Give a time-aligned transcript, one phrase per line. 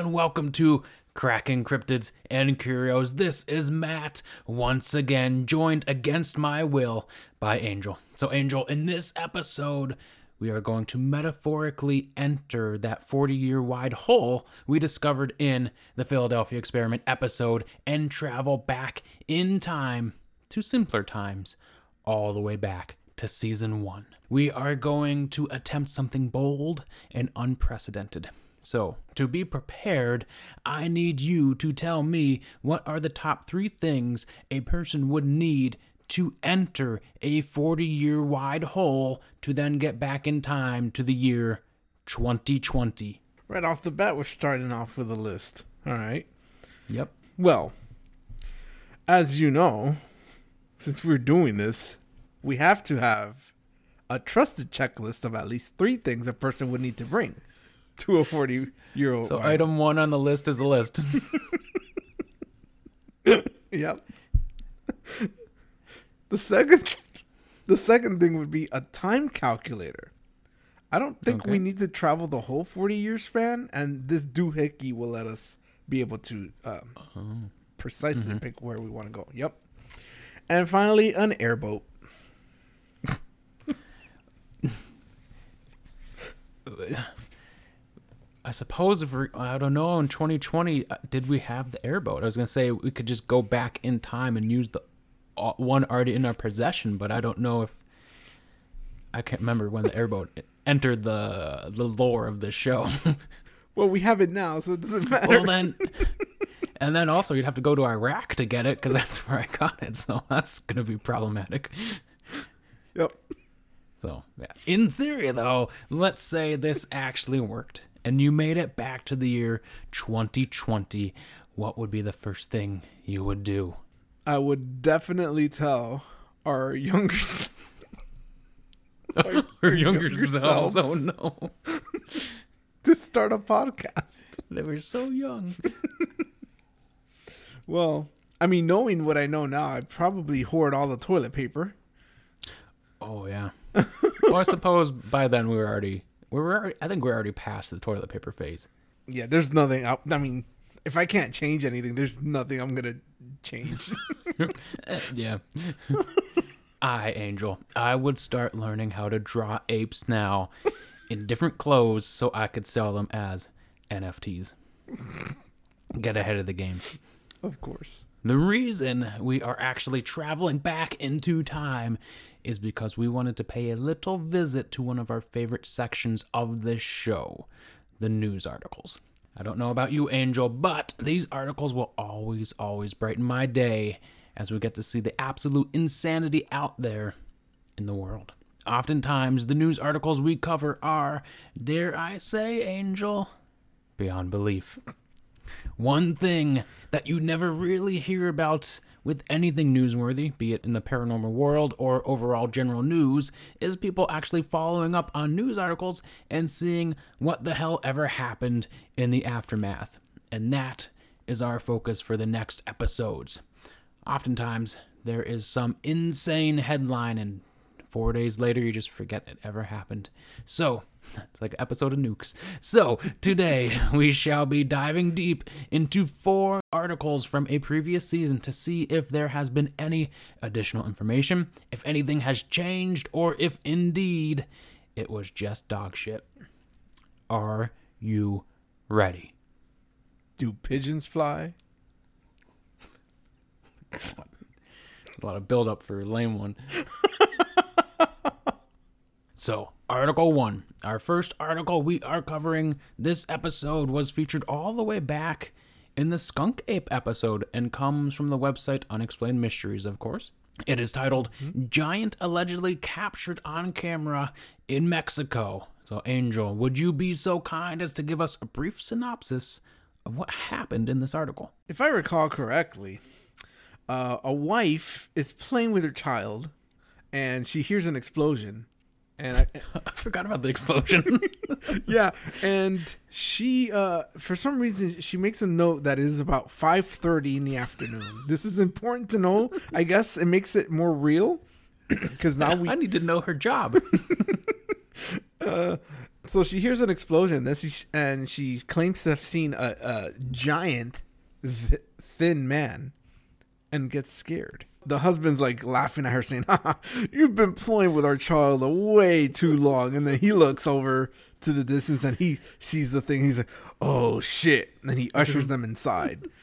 [0.00, 0.82] And welcome to
[1.12, 3.16] Cracking Cryptids and Curios.
[3.16, 7.06] This is Matt, once again joined against my will
[7.38, 7.98] by Angel.
[8.16, 9.98] So, Angel, in this episode,
[10.38, 16.06] we are going to metaphorically enter that 40 year wide hole we discovered in the
[16.06, 20.14] Philadelphia Experiment episode and travel back in time
[20.48, 21.56] to simpler times,
[22.06, 24.06] all the way back to season one.
[24.30, 28.30] We are going to attempt something bold and unprecedented.
[28.62, 30.26] So, to be prepared,
[30.66, 35.24] I need you to tell me what are the top three things a person would
[35.24, 41.02] need to enter a 40 year wide hole to then get back in time to
[41.02, 41.62] the year
[42.06, 43.20] 2020.
[43.48, 45.64] Right off the bat, we're starting off with a list.
[45.86, 46.26] All right.
[46.88, 47.10] Yep.
[47.38, 47.72] Well,
[49.08, 49.96] as you know,
[50.78, 51.98] since we're doing this,
[52.42, 53.52] we have to have
[54.08, 57.40] a trusted checklist of at least three things a person would need to bring
[58.00, 59.28] to a 40 year old.
[59.28, 60.98] So, item one on the list is the list.
[63.70, 64.04] yep.
[66.28, 66.94] The second
[67.66, 70.12] the second thing would be a time calculator.
[70.92, 71.52] I don't think Okay.
[71.52, 75.58] we need to travel the whole 40 year span, and this doohickey will let us
[75.88, 79.28] be able to um, precisely pick where we want to go.
[79.32, 79.54] Yep.
[80.48, 81.82] And finally, an airboat.
[88.44, 92.22] I suppose if we're, I don't know, in 2020, uh, did we have the airboat?
[92.22, 94.82] I was going to say we could just go back in time and use the
[95.36, 97.74] uh, one already in our possession, but I don't know if,
[99.12, 102.88] I can't remember when the airboat entered the the lore of the show.
[103.76, 105.28] Well, we have it now, so it doesn't matter.
[105.28, 105.74] well, then,
[106.80, 109.38] and then also you'd have to go to Iraq to get it because that's where
[109.38, 111.70] I got it, so that's going to be problematic.
[112.94, 113.12] Yep.
[114.02, 114.46] So, yeah.
[114.66, 119.28] In theory, though, let's say this actually worked and you made it back to the
[119.28, 119.62] year
[119.92, 121.12] 2020.
[121.54, 123.76] What would be the first thing you would do?
[124.26, 126.04] I would definitely tell
[126.46, 127.14] our younger
[129.16, 130.74] Our younger, younger selves.
[130.76, 130.90] selves.
[130.90, 131.50] Oh no.
[132.84, 134.04] to start a podcast.
[134.50, 135.54] They were so young.
[137.66, 138.08] Well,
[138.40, 141.74] I mean, knowing what I know now, I'd probably hoard all the toilet paper.
[143.00, 143.50] Oh, yeah.
[143.74, 146.02] well, I suppose by then we were already.
[146.30, 148.68] We were already, I think we're already past the toilet paper phase.
[149.06, 149.84] Yeah, there's nothing.
[149.84, 150.44] I, I mean,
[150.84, 152.96] if I can't change anything, there's nothing I'm gonna
[153.42, 153.92] change.
[155.14, 155.38] Yeah.
[156.82, 160.48] I, Angel, I would start learning how to draw apes now
[161.10, 163.50] in different clothes so I could sell them as
[163.90, 164.54] NFTs.
[166.00, 166.80] Get ahead of the game.
[167.42, 168.06] of course.
[168.24, 171.98] The reason we are actually traveling back into time
[172.44, 176.24] is because we wanted to pay a little visit to one of our favorite sections
[176.32, 177.46] of this show
[178.00, 179.00] the news articles.
[179.36, 184.00] I don't know about you, Angel, but these articles will always, always brighten my day
[184.36, 187.14] as we get to see the absolute insanity out there
[187.76, 188.32] in the world.
[188.66, 191.22] Oftentimes, the news articles we cover are,
[191.62, 193.28] dare I say, Angel,
[193.96, 194.78] beyond belief.
[195.76, 200.80] One thing that you never really hear about with anything newsworthy, be it in the
[200.80, 206.50] paranormal world or overall general news, is people actually following up on news articles and
[206.50, 208.66] seeing what the hell ever happened
[208.96, 209.98] in the aftermath.
[210.30, 210.88] And that
[211.26, 213.42] is our focus for the next episodes.
[214.06, 217.40] Oftentimes, there is some insane headline and
[217.90, 220.10] Four days later, you just forget it ever happened.
[220.44, 220.84] So,
[221.16, 222.34] it's like an episode of Nukes.
[222.60, 225.42] So, today we shall be diving deep
[225.72, 230.86] into four articles from a previous season to see if there has been any additional
[230.86, 234.46] information, if anything has changed, or if indeed
[234.94, 236.24] it was just dog shit.
[237.28, 238.44] Are you
[238.88, 239.34] ready?
[240.38, 241.54] Do pigeons fly?
[245.22, 246.56] A lot of build up for a lame one.
[249.40, 250.64] So, Article 1.
[250.84, 255.52] Our first article we are covering this episode was featured all the way back
[255.96, 260.30] in the Skunk Ape episode and comes from the website Unexplained Mysteries, of course.
[260.66, 261.30] It is titled
[261.70, 264.34] Giant Allegedly Captured on Camera
[264.68, 265.68] in Mexico.
[265.84, 269.62] So, Angel, would you be so kind as to give us a brief synopsis
[270.04, 271.54] of what happened in this article?
[271.66, 273.00] If I recall correctly,
[273.88, 276.50] uh, a wife is playing with her child,
[277.10, 278.66] and she hears an explosion,
[279.20, 279.46] and I,
[279.86, 281.20] I forgot about the explosion.
[281.86, 282.10] yeah,
[282.42, 286.86] and she, uh, for some reason, she makes a note that it is about five
[286.86, 288.24] thirty in the afternoon.
[288.26, 289.50] This is important to know.
[289.72, 291.40] I guess it makes it more real
[291.88, 293.78] because now we I need to know her job.
[296.26, 301.02] So she hears an explosion, she, and she claims to have seen a, a giant,
[301.42, 302.92] th- thin man,
[303.72, 304.66] and gets scared.
[304.86, 306.74] The husband's like laughing at her, saying, Haha,
[307.12, 311.10] "You've been playing with our child way too long." And then he looks over
[311.42, 313.24] to the distance and he sees the thing.
[313.24, 313.48] He's like,
[313.80, 316.22] "Oh shit!" And then he ushers them inside.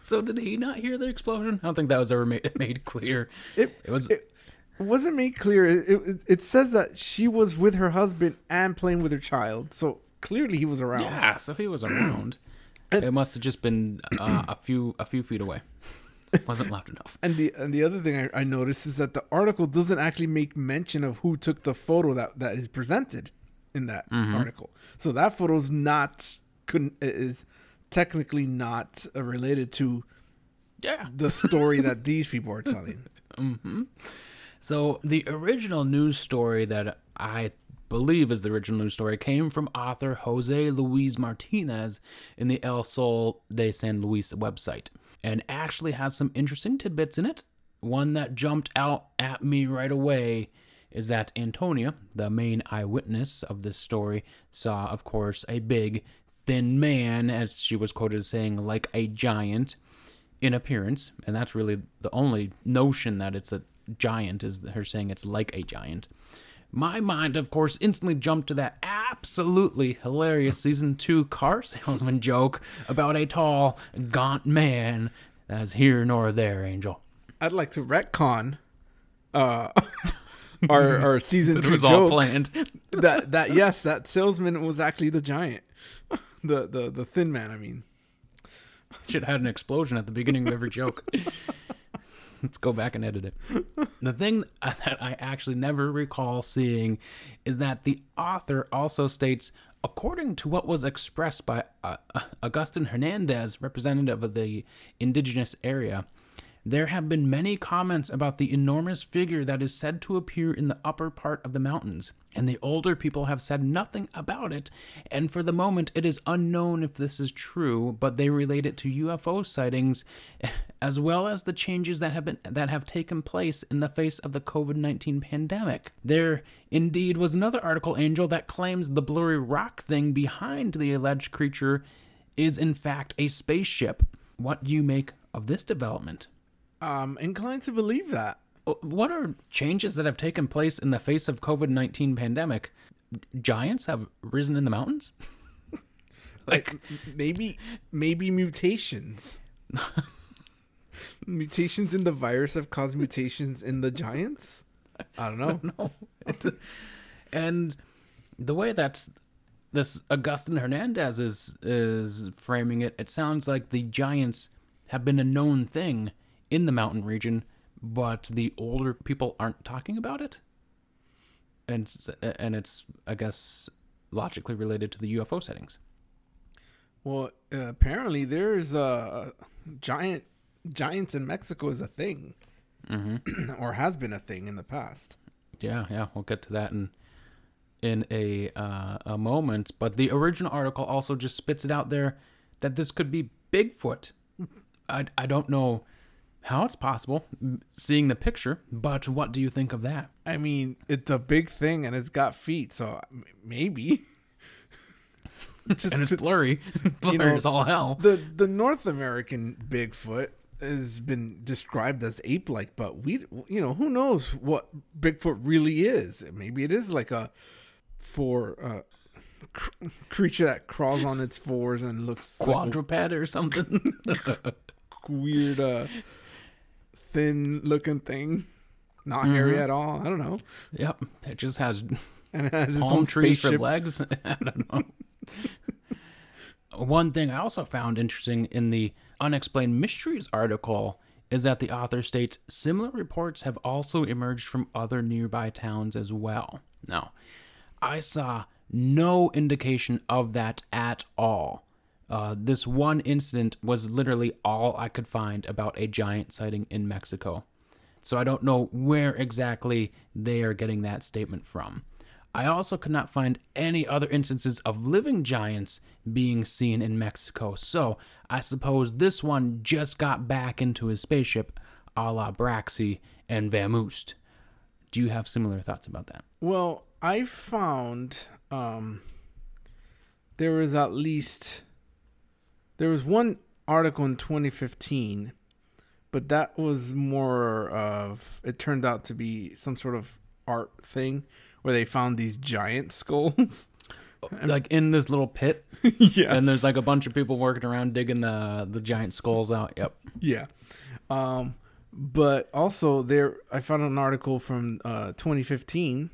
[0.00, 1.60] So did he not hear the explosion?
[1.62, 3.28] I don't think that was ever made, made clear.
[3.56, 4.26] It, It was It
[4.78, 5.66] wasn't made clear.
[5.66, 9.74] It, it, it says that she was with her husband and playing with her child,
[9.74, 11.02] so clearly he was around.
[11.02, 11.36] yeah.
[11.36, 12.38] So he was around.
[12.92, 15.60] it must have just been uh, a few a few feet away.
[16.46, 17.16] Wasn't loud enough.
[17.22, 20.26] And the and the other thing I, I noticed is that the article doesn't actually
[20.26, 23.30] make mention of who took the photo that, that is presented
[23.74, 24.70] in that article.
[24.98, 27.46] So that photo is not couldn't is
[27.90, 30.02] technically not uh, related to
[30.82, 31.06] Yeah.
[31.14, 33.04] the story that these people are telling.
[34.60, 37.52] So the original news story that I
[37.88, 42.00] believe is the original news story came from author Jose Luis Martinez
[42.36, 44.88] in the El Sol de San Luis website
[45.22, 47.42] and actually has some interesting tidbits in it.
[47.80, 50.50] One that jumped out at me right away
[50.90, 56.02] is that Antonia, the main eyewitness of this story, saw, of course, a big,
[56.46, 59.76] thin man, as she was quoted as saying, like a giant
[60.40, 63.62] in appearance, and that's really the only notion that it's a
[63.98, 66.08] giant is her saying it's like a giant.
[66.72, 72.60] My mind, of course, instantly jumped to that absolutely hilarious season two car salesman joke
[72.88, 73.78] about a tall,
[74.10, 75.10] gaunt man
[75.48, 77.00] that's here nor there, Angel.
[77.40, 78.58] I'd like to retcon
[79.32, 79.68] uh,
[80.70, 82.50] our our season two was all joke planned.
[82.92, 85.64] that that yes, that salesman was actually the giant,
[86.42, 87.50] the the the thin man.
[87.50, 87.84] I mean,
[89.08, 91.04] Should have had an explosion at the beginning of every joke.
[92.42, 93.34] Let's go back and edit it.
[94.02, 96.98] The thing that I actually never recall seeing
[97.44, 99.52] is that the author also states,
[99.82, 101.96] according to what was expressed by uh,
[102.42, 104.64] Augustin Hernandez, representative of the
[105.00, 106.06] indigenous area,
[106.68, 110.66] there have been many comments about the enormous figure that is said to appear in
[110.66, 114.68] the upper part of the mountains, and the older people have said nothing about it,
[115.08, 118.76] and for the moment it is unknown if this is true, but they relate it
[118.78, 120.04] to UFO sightings
[120.82, 124.18] as well as the changes that have been that have taken place in the face
[124.18, 125.92] of the COVID-19 pandemic.
[126.04, 131.30] There indeed was another article Angel that claims the blurry rock thing behind the alleged
[131.30, 131.84] creature
[132.36, 134.02] is in fact a spaceship.
[134.36, 136.26] What do you make of this development?
[136.80, 138.38] I'm inclined to believe that.
[138.66, 142.72] Uh, what are changes that have taken place in the face of COVID-19 pandemic?
[143.40, 145.12] Giants have risen in the mountains?
[146.48, 146.76] Like
[147.16, 147.58] maybe
[147.90, 149.40] maybe mutations.
[151.26, 154.64] mutations in the virus have caused mutations in the giants.
[155.18, 155.90] I don't know.
[156.44, 156.52] no.
[157.32, 157.74] And
[158.38, 159.10] the way that's
[159.72, 164.48] this Augustin Hernandez is is framing it, it sounds like the giants
[164.88, 166.12] have been a known thing
[166.50, 167.44] in the mountain region,
[167.82, 170.40] but the older people aren't talking about it.
[171.68, 173.68] And it's- and it's I guess
[174.10, 175.78] logically related to the UFO settings.
[177.04, 179.32] Well, uh, apparently there's a
[179.80, 180.24] giant
[180.72, 182.34] giants in Mexico is a thing,
[183.58, 185.16] or has been a thing in the past.
[185.60, 186.90] Yeah, yeah, we'll get to that in
[187.82, 189.70] in a uh, a moment.
[189.78, 192.16] But the original article also just spits it out there
[192.60, 194.12] that this could be Bigfoot.
[194.88, 195.84] I I don't know
[196.46, 197.26] how it's possible
[197.72, 200.10] seeing the picture, but what do you think of that?
[200.24, 203.00] I mean, it's a big thing and it's got feet, so
[203.44, 204.06] maybe.
[205.68, 206.60] Just And it's blurry,
[207.00, 207.98] blurry know, all hell.
[208.00, 210.28] the the North American Bigfoot
[210.60, 216.24] has been described as ape-like, but we, you know, who knows what Bigfoot really is?
[216.32, 217.32] Maybe it is like a
[217.98, 218.80] four uh,
[219.52, 223.80] cr- creature that crawls on its fours and looks like a Quadruped or something.
[225.08, 225.88] weird, uh,
[227.16, 228.46] thin-looking thing,
[229.04, 229.60] not hairy Mm-hmm.
[229.62, 230.00] at all.
[230.00, 230.38] I don't know.
[230.72, 231.80] yep, it just has
[232.32, 234.00] And it has its palm own trees for legs.
[234.24, 234.82] I don't know.
[236.76, 242.02] One thing I also found interesting in the Unexplained Mysteries article is that the author
[242.02, 246.60] states similar reports have also emerged from other nearby towns as well.
[246.86, 247.12] Now,
[247.80, 251.65] I saw no indication of that at all.
[252.08, 256.86] Uh, this one incident was literally all I could find about a giant sighting in
[256.86, 257.44] Mexico.
[258.00, 261.82] So I don't know where exactly they are getting that statement from.
[262.32, 265.80] I also could not find any other instances of living giants
[266.12, 267.96] being seen in Mexico, so
[268.28, 271.58] I suppose this one just got back into his spaceship
[271.96, 274.14] a la Braxy and Vamoost.
[274.90, 276.24] Do you have similar thoughts about that?
[276.40, 278.20] Well, I found
[278.50, 279.02] um,
[280.36, 281.62] there was at least
[282.78, 285.32] there was one article in 2015,
[286.10, 291.24] but that was more of it turned out to be some sort of art thing
[291.62, 293.68] where they found these giant skulls.
[294.42, 297.94] like in this little pit, yeah, and there's like a bunch of people working around
[297.94, 299.72] digging the the giant skulls out.
[299.76, 299.94] Yep.
[300.20, 300.46] Yeah.
[301.10, 301.54] Um,
[301.92, 306.10] but also there, I found an article from uh, 2015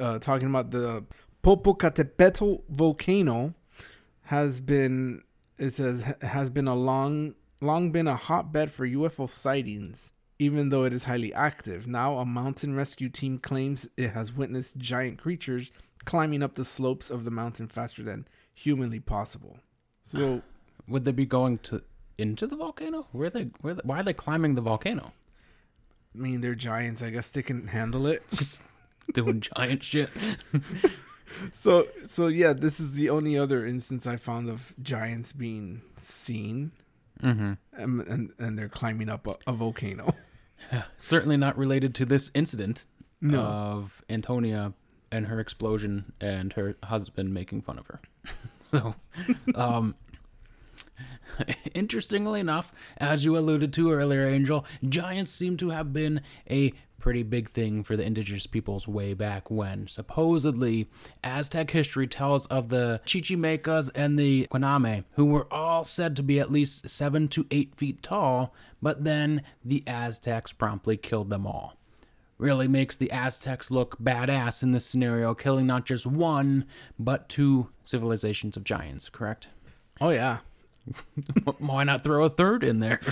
[0.00, 1.04] uh, talking about the
[1.42, 3.54] Popocatépetl volcano
[4.22, 5.22] has been
[5.58, 10.84] it says has been a long long been a hotbed for UFO sightings even though
[10.84, 11.86] it is highly active.
[11.86, 15.70] Now a mountain rescue team claims it has witnessed giant creatures
[16.04, 19.58] climbing up the slopes of the mountain faster than humanly possible.
[20.02, 20.42] So
[20.88, 21.82] Would they be going to
[22.18, 23.06] into the volcano?
[23.12, 23.50] Where are they?
[23.60, 23.74] Where?
[23.74, 25.12] They, why are they climbing the volcano?
[26.14, 27.02] I mean, they're giants.
[27.02, 28.22] I guess they can handle it.
[28.34, 28.62] Just
[29.14, 30.10] doing giant shit.
[31.52, 36.72] so, so yeah, this is the only other instance I found of giants being seen,
[37.22, 37.52] Mm-hmm.
[37.72, 40.14] and and, and they're climbing up a, a volcano.
[40.96, 42.86] Certainly not related to this incident
[43.20, 43.40] No.
[43.40, 44.72] of Antonia
[45.12, 48.00] and her explosion and her husband making fun of her.
[48.60, 48.94] so,
[49.54, 49.94] um,
[51.74, 56.72] interestingly enough, as you alluded to earlier, Angel, giants seem to have been a
[57.04, 59.86] pretty big thing for the indigenous peoples way back when.
[59.86, 60.88] Supposedly,
[61.22, 66.40] Aztec history tells of the Chichimecas and the Quiname, who were all said to be
[66.40, 71.76] at least seven to eight feet tall, but then the Aztecs promptly killed them all
[72.38, 76.64] really makes the Aztecs look badass in this scenario, killing not just one,
[76.98, 79.48] but two civilizations of giants, correct?
[80.00, 80.38] Oh yeah,
[81.58, 83.00] Why not throw a third in there?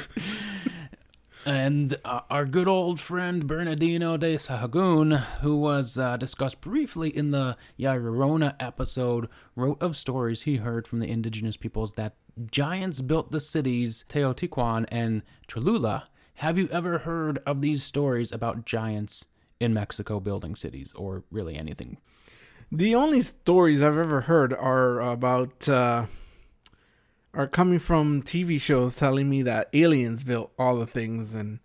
[1.44, 7.30] and uh, our good old friend Bernardino de Sahagún, who was uh, discussed briefly in
[7.30, 12.14] the La Llorona episode, wrote of stories he heard from the indigenous peoples that
[12.50, 16.04] giants built the cities Teotihuacan and Cholula.
[16.36, 19.26] Have you ever heard of these stories about giants
[19.60, 21.98] in Mexico building cities, or really anything?
[22.72, 26.06] the only stories I've ever heard are about uh,
[27.34, 31.60] are coming from TV shows telling me that aliens built all the things, and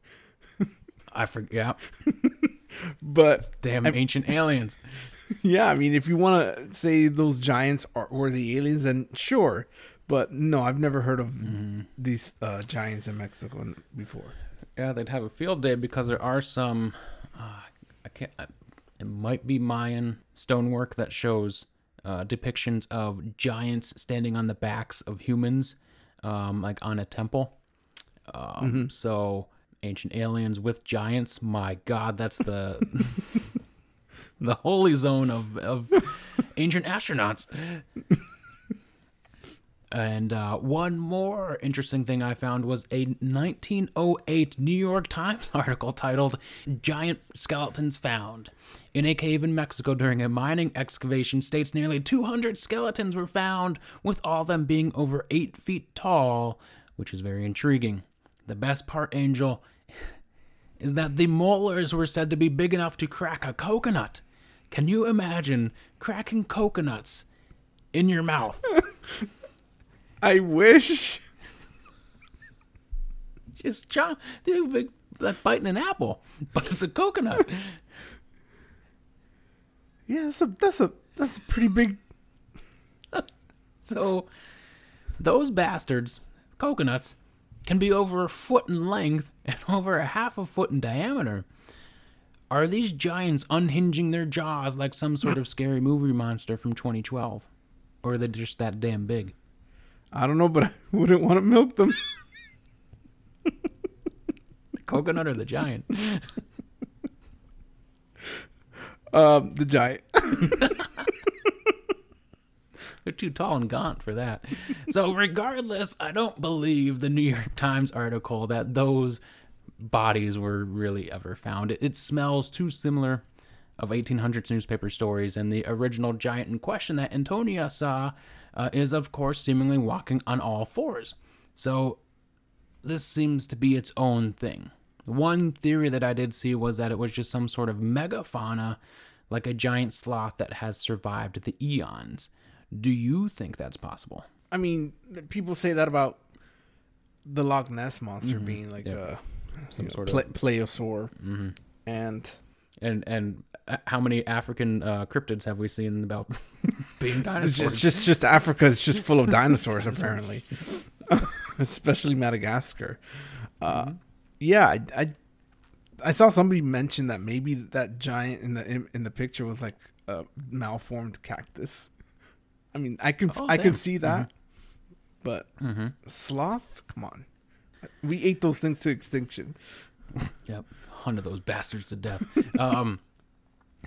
[1.14, 1.78] I forget.
[3.02, 4.78] but Damn ancient aliens.
[5.42, 9.08] yeah, I mean, if you want to say those giants are were the aliens, then
[9.14, 9.68] sure.
[10.08, 11.34] But no, I've never heard of
[11.98, 14.32] these uh, giants in Mexico before.
[14.78, 16.94] Yeah, they'd have a field day because there are some.
[17.38, 17.60] Uh,
[18.06, 18.32] I can't.
[18.40, 18.46] I,
[19.00, 21.66] it might be Mayan stonework that shows
[22.08, 25.76] uh, depictions of giants standing on the backs of humans,
[26.24, 27.54] um, like on a temple.
[28.34, 29.48] Um, So
[29.84, 31.42] ancient aliens with giants.
[31.42, 32.80] My God, that's the
[34.42, 35.90] the holy zone of of
[36.56, 37.48] ancient astronauts.
[39.92, 45.94] And uh, one more interesting thing I found was a 1908 New York Times article
[45.94, 46.38] titled
[46.82, 48.50] Giant Skeletons Found.
[48.94, 53.80] In a cave in Mexico during a mining excavation, states nearly 200 skeletons were found,
[54.04, 56.60] with all of them being over 8 feet tall,
[56.98, 58.04] which is very intriguing.
[58.46, 59.64] The best part, Angel,
[60.80, 64.20] is that the molars were said to be big enough to crack a coconut.
[64.70, 67.24] Can you imagine cracking coconuts
[67.94, 68.62] in your mouth?
[70.22, 71.22] I wish.
[73.62, 73.90] Just
[74.68, 76.22] big, like biting an apple,
[76.54, 77.48] but it's a coconut.
[80.08, 81.98] Yeah, that's a that's a that's a pretty big.
[83.82, 84.26] so,
[85.20, 86.22] those bastards,
[86.58, 87.16] coconuts,
[87.66, 91.46] can be over a foot in length and over a half a foot in diameter.
[92.50, 97.44] Are these giants unhinging their jaws like some sort of scary movie monster from 2012?
[98.04, 99.34] Or are they just that damn big?
[100.12, 101.94] I don't know, but I wouldn't want to milk them.
[103.44, 103.52] The
[104.86, 105.86] coconut or the giant?
[109.14, 110.02] Um, the giant.
[113.04, 114.44] They're too tall and gaunt for that.
[114.90, 119.22] So, regardless, I don't believe the New York Times article that those
[119.80, 121.72] bodies were really ever found.
[121.72, 123.24] It, it smells too similar
[123.80, 128.12] of 1800s newspaper stories, and the original giant in question that Antonia saw
[128.54, 131.14] uh, is, of course, seemingly walking on all fours.
[131.56, 132.00] So,
[132.84, 134.72] this seems to be its own thing.
[135.06, 138.78] One theory that I did see was that it was just some sort of megafauna,
[139.30, 142.30] like a giant sloth that has survived the eons.
[142.78, 144.26] Do you think that's possible?
[144.52, 144.94] I mean,
[145.30, 146.18] people say that about
[147.26, 148.98] the Loch Ness monster being like Yep.
[148.98, 149.20] a
[149.70, 151.54] Some you know, sort of plesiosaur,
[151.86, 152.36] and
[152.82, 156.28] And and uh, how many African uh, cryptids have we seen about
[157.00, 157.72] being dinosaurs?
[157.80, 160.44] just, just just Africa is just full of dinosaurs apparently,
[161.60, 163.00] especially Madagascar.
[163.62, 163.94] Uh,
[164.40, 165.14] yeah, I, I
[166.06, 169.62] I saw somebody mention that maybe that giant in the in, in the picture was
[169.62, 169.76] like
[170.08, 171.90] a malformed cactus.
[172.76, 174.32] I mean, I can Oh, I can see that,
[175.24, 175.48] but
[176.06, 177.26] sloth, come on,
[178.04, 179.58] we ate those things to extinction.
[180.46, 180.66] Yep,
[180.98, 182.24] hunted those bastards to death.
[182.60, 183.00] um,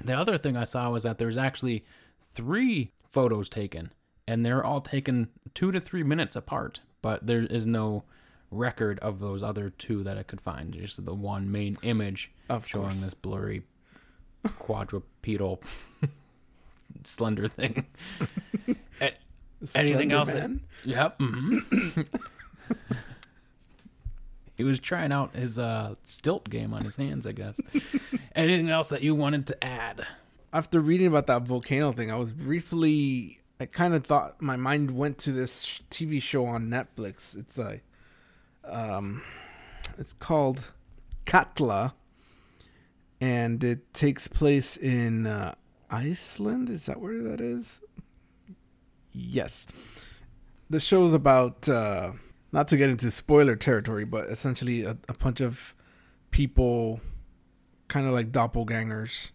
[0.03, 1.85] the other thing I saw was that there's actually
[2.23, 3.93] three photos taken,
[4.27, 6.81] and they're all taken two to three minutes apart.
[7.03, 8.05] But there is no
[8.51, 10.73] record of those other two that I could find.
[10.75, 13.01] Just the one main image Of showing course.
[13.01, 13.63] this blurry
[14.59, 15.61] quadrupedal
[17.05, 17.87] slender thing.
[19.75, 20.31] Anything else?
[20.31, 20.51] That,
[20.85, 21.19] yep.
[21.19, 22.07] mhm.
[24.61, 27.61] He was trying out his uh, stilt game on his hands, I guess.
[28.35, 30.07] Anything else that you wanted to add?
[30.53, 33.41] after reading about that volcano thing, I was briefly.
[33.59, 37.37] I kind of thought my mind went to this sh- TV show on Netflix.
[37.37, 37.81] It's a,
[38.65, 39.23] um,
[39.99, 40.73] it's called
[41.27, 41.93] Katla,
[43.21, 45.55] and it takes place in uh,
[45.91, 46.71] Iceland.
[46.71, 47.83] Is that where that is?
[49.13, 49.67] Yes.
[50.71, 52.13] The show is about uh,
[52.53, 55.75] not to get into spoiler territory, but essentially a, a bunch of
[56.31, 57.01] people,
[57.89, 59.33] kind of like doppelgangers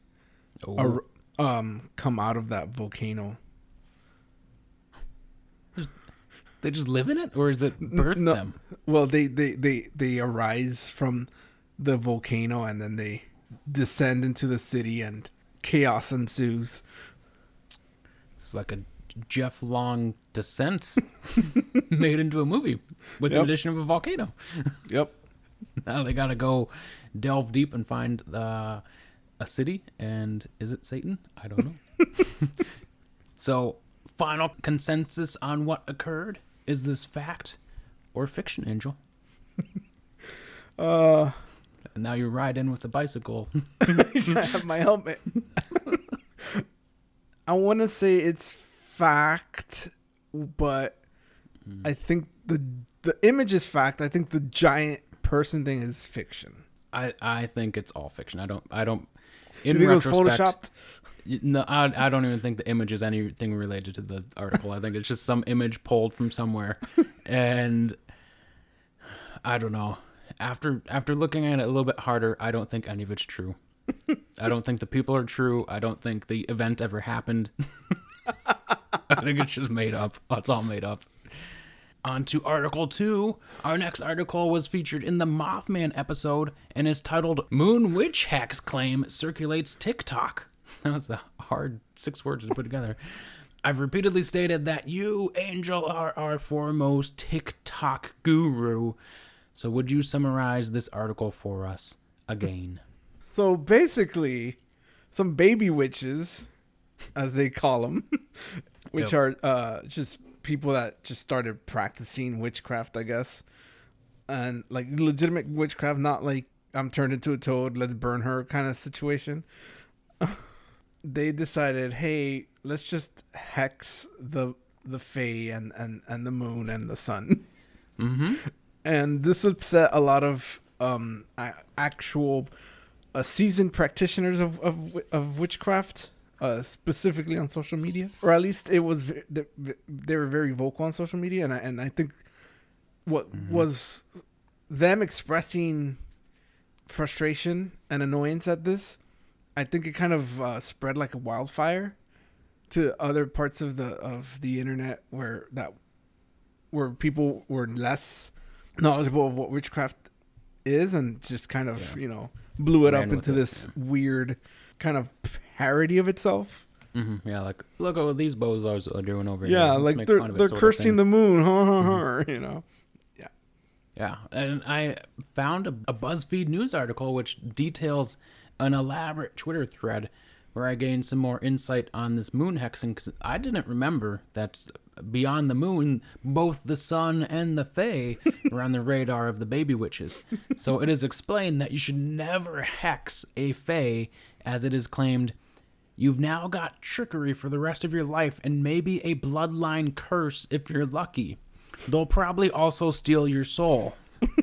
[0.68, 1.04] Oh, ar-
[1.38, 3.38] um come out of that volcano.
[6.62, 8.34] they just live in it, or is it birth no.
[8.34, 8.54] them?
[8.86, 11.28] Well, they they they they arise from
[11.78, 13.24] the volcano and then they
[13.70, 15.30] descend into the city and
[15.62, 16.82] chaos ensues.
[18.36, 18.80] It's like a
[19.30, 20.96] Jeff Long descent
[21.90, 22.80] made into a movie
[23.20, 24.34] with the addition of a volcano.
[24.90, 25.14] Yep.
[25.86, 26.70] Now they got to go
[27.18, 28.82] delve deep and find uh,
[29.40, 29.84] a city.
[30.00, 31.18] And is it Satan?
[31.42, 32.06] I don't know.
[33.38, 36.40] so, final consensus on what occurred?
[36.68, 37.58] Is this fact
[38.14, 38.96] or fiction, Angel?
[40.78, 41.32] Uh,
[41.94, 43.48] And now you ride in with the bicycle.
[43.82, 45.22] I have my helmet.
[47.48, 48.62] I want to say it's
[48.96, 49.90] fact,
[50.34, 50.98] but
[51.84, 52.62] I think the
[53.02, 54.02] the image is fact.
[54.02, 56.64] I think the giant person thing is fiction.
[56.94, 58.40] I, I think it's all fiction.
[58.40, 59.08] I don't I don't.
[59.64, 60.70] In You think it was photoshopped?
[61.42, 64.72] No, I, I don't even think the image is anything related to the article.
[64.72, 66.80] I think it's just some image pulled from somewhere,
[67.26, 67.96] and
[69.44, 69.98] I don't know.
[70.40, 73.24] After after looking at it a little bit harder, I don't think any of it's
[73.24, 73.56] true.
[74.40, 75.66] I don't think the people are true.
[75.68, 77.50] I don't think the event ever happened.
[79.10, 80.18] I think it's just made up.
[80.32, 81.04] It's all made up.
[82.04, 83.36] On to Article 2.
[83.64, 88.60] Our next article was featured in the Mothman episode and is titled Moon Witch Hex
[88.60, 90.48] Claim Circulates TikTok.
[90.84, 92.98] That was a hard six words to put together.
[93.64, 98.94] I've repeatedly stated that you, Angel, are our foremost TikTok guru.
[99.56, 102.80] So would you summarize this article for us again?
[103.26, 104.58] So basically,
[105.10, 106.46] some baby witches,
[107.16, 108.04] as they call them,
[108.92, 109.20] which Yep.
[109.22, 113.44] are uh, just people that just started practicing witchcraft, I guess,
[114.28, 118.68] and like legitimate witchcraft, not like I'm turned into a toad, let's burn her kind
[118.68, 119.44] of situation.
[121.04, 124.54] they decided, hey, let's just hex the
[124.88, 127.46] the fae and and and the moon and the sun
[128.00, 128.36] Mm-hmm.
[128.86, 131.26] and this upset a lot of um
[131.78, 132.48] actual
[133.16, 136.10] uh, seasoned practitioners of of, of witchcraft
[136.42, 140.92] uh specifically on social media or at least it was they, were very vocal on
[140.92, 142.12] social media and I, and I think
[143.06, 144.04] what was
[144.70, 145.98] them expressing
[146.88, 148.98] frustration and annoyance at this
[149.58, 151.96] I think it kind of uh, spread like a wildfire
[152.72, 155.74] to other parts of the of the internet where that
[156.72, 158.32] where people were less
[158.80, 159.96] knowledgeable of what witchcraft
[160.66, 162.02] is and just kind of Yeah.
[162.02, 164.36] you know blew it Ran up into it, this weird
[164.80, 165.10] kind of
[165.58, 166.68] parody of itself.
[166.94, 167.28] Mm-hmm.
[167.28, 169.80] Yeah, like look at what these bozos are doing over Yeah, here.
[169.82, 172.64] Let's like they're fun of it they're cursing the moon, ha, you know.
[173.20, 173.28] Yeah,
[173.96, 174.98] yeah, and I
[175.34, 178.16] found a, a BuzzFeed news article which details
[178.60, 180.10] an elaborate Twitter thread
[180.54, 184.58] where I gained some more insight on this moon hexing because I didn't remember that
[185.12, 188.16] beyond the moon, both the sun and the fae
[188.52, 190.24] were on the radar of the baby witches.
[190.56, 194.08] So it is explained that you should never hex a fae,
[194.46, 195.34] as it is claimed.
[195.96, 200.48] You've now got trickery for the rest of your life and maybe a bloodline curse
[200.52, 201.38] if you're lucky.
[201.88, 203.96] They'll probably also steal your soul.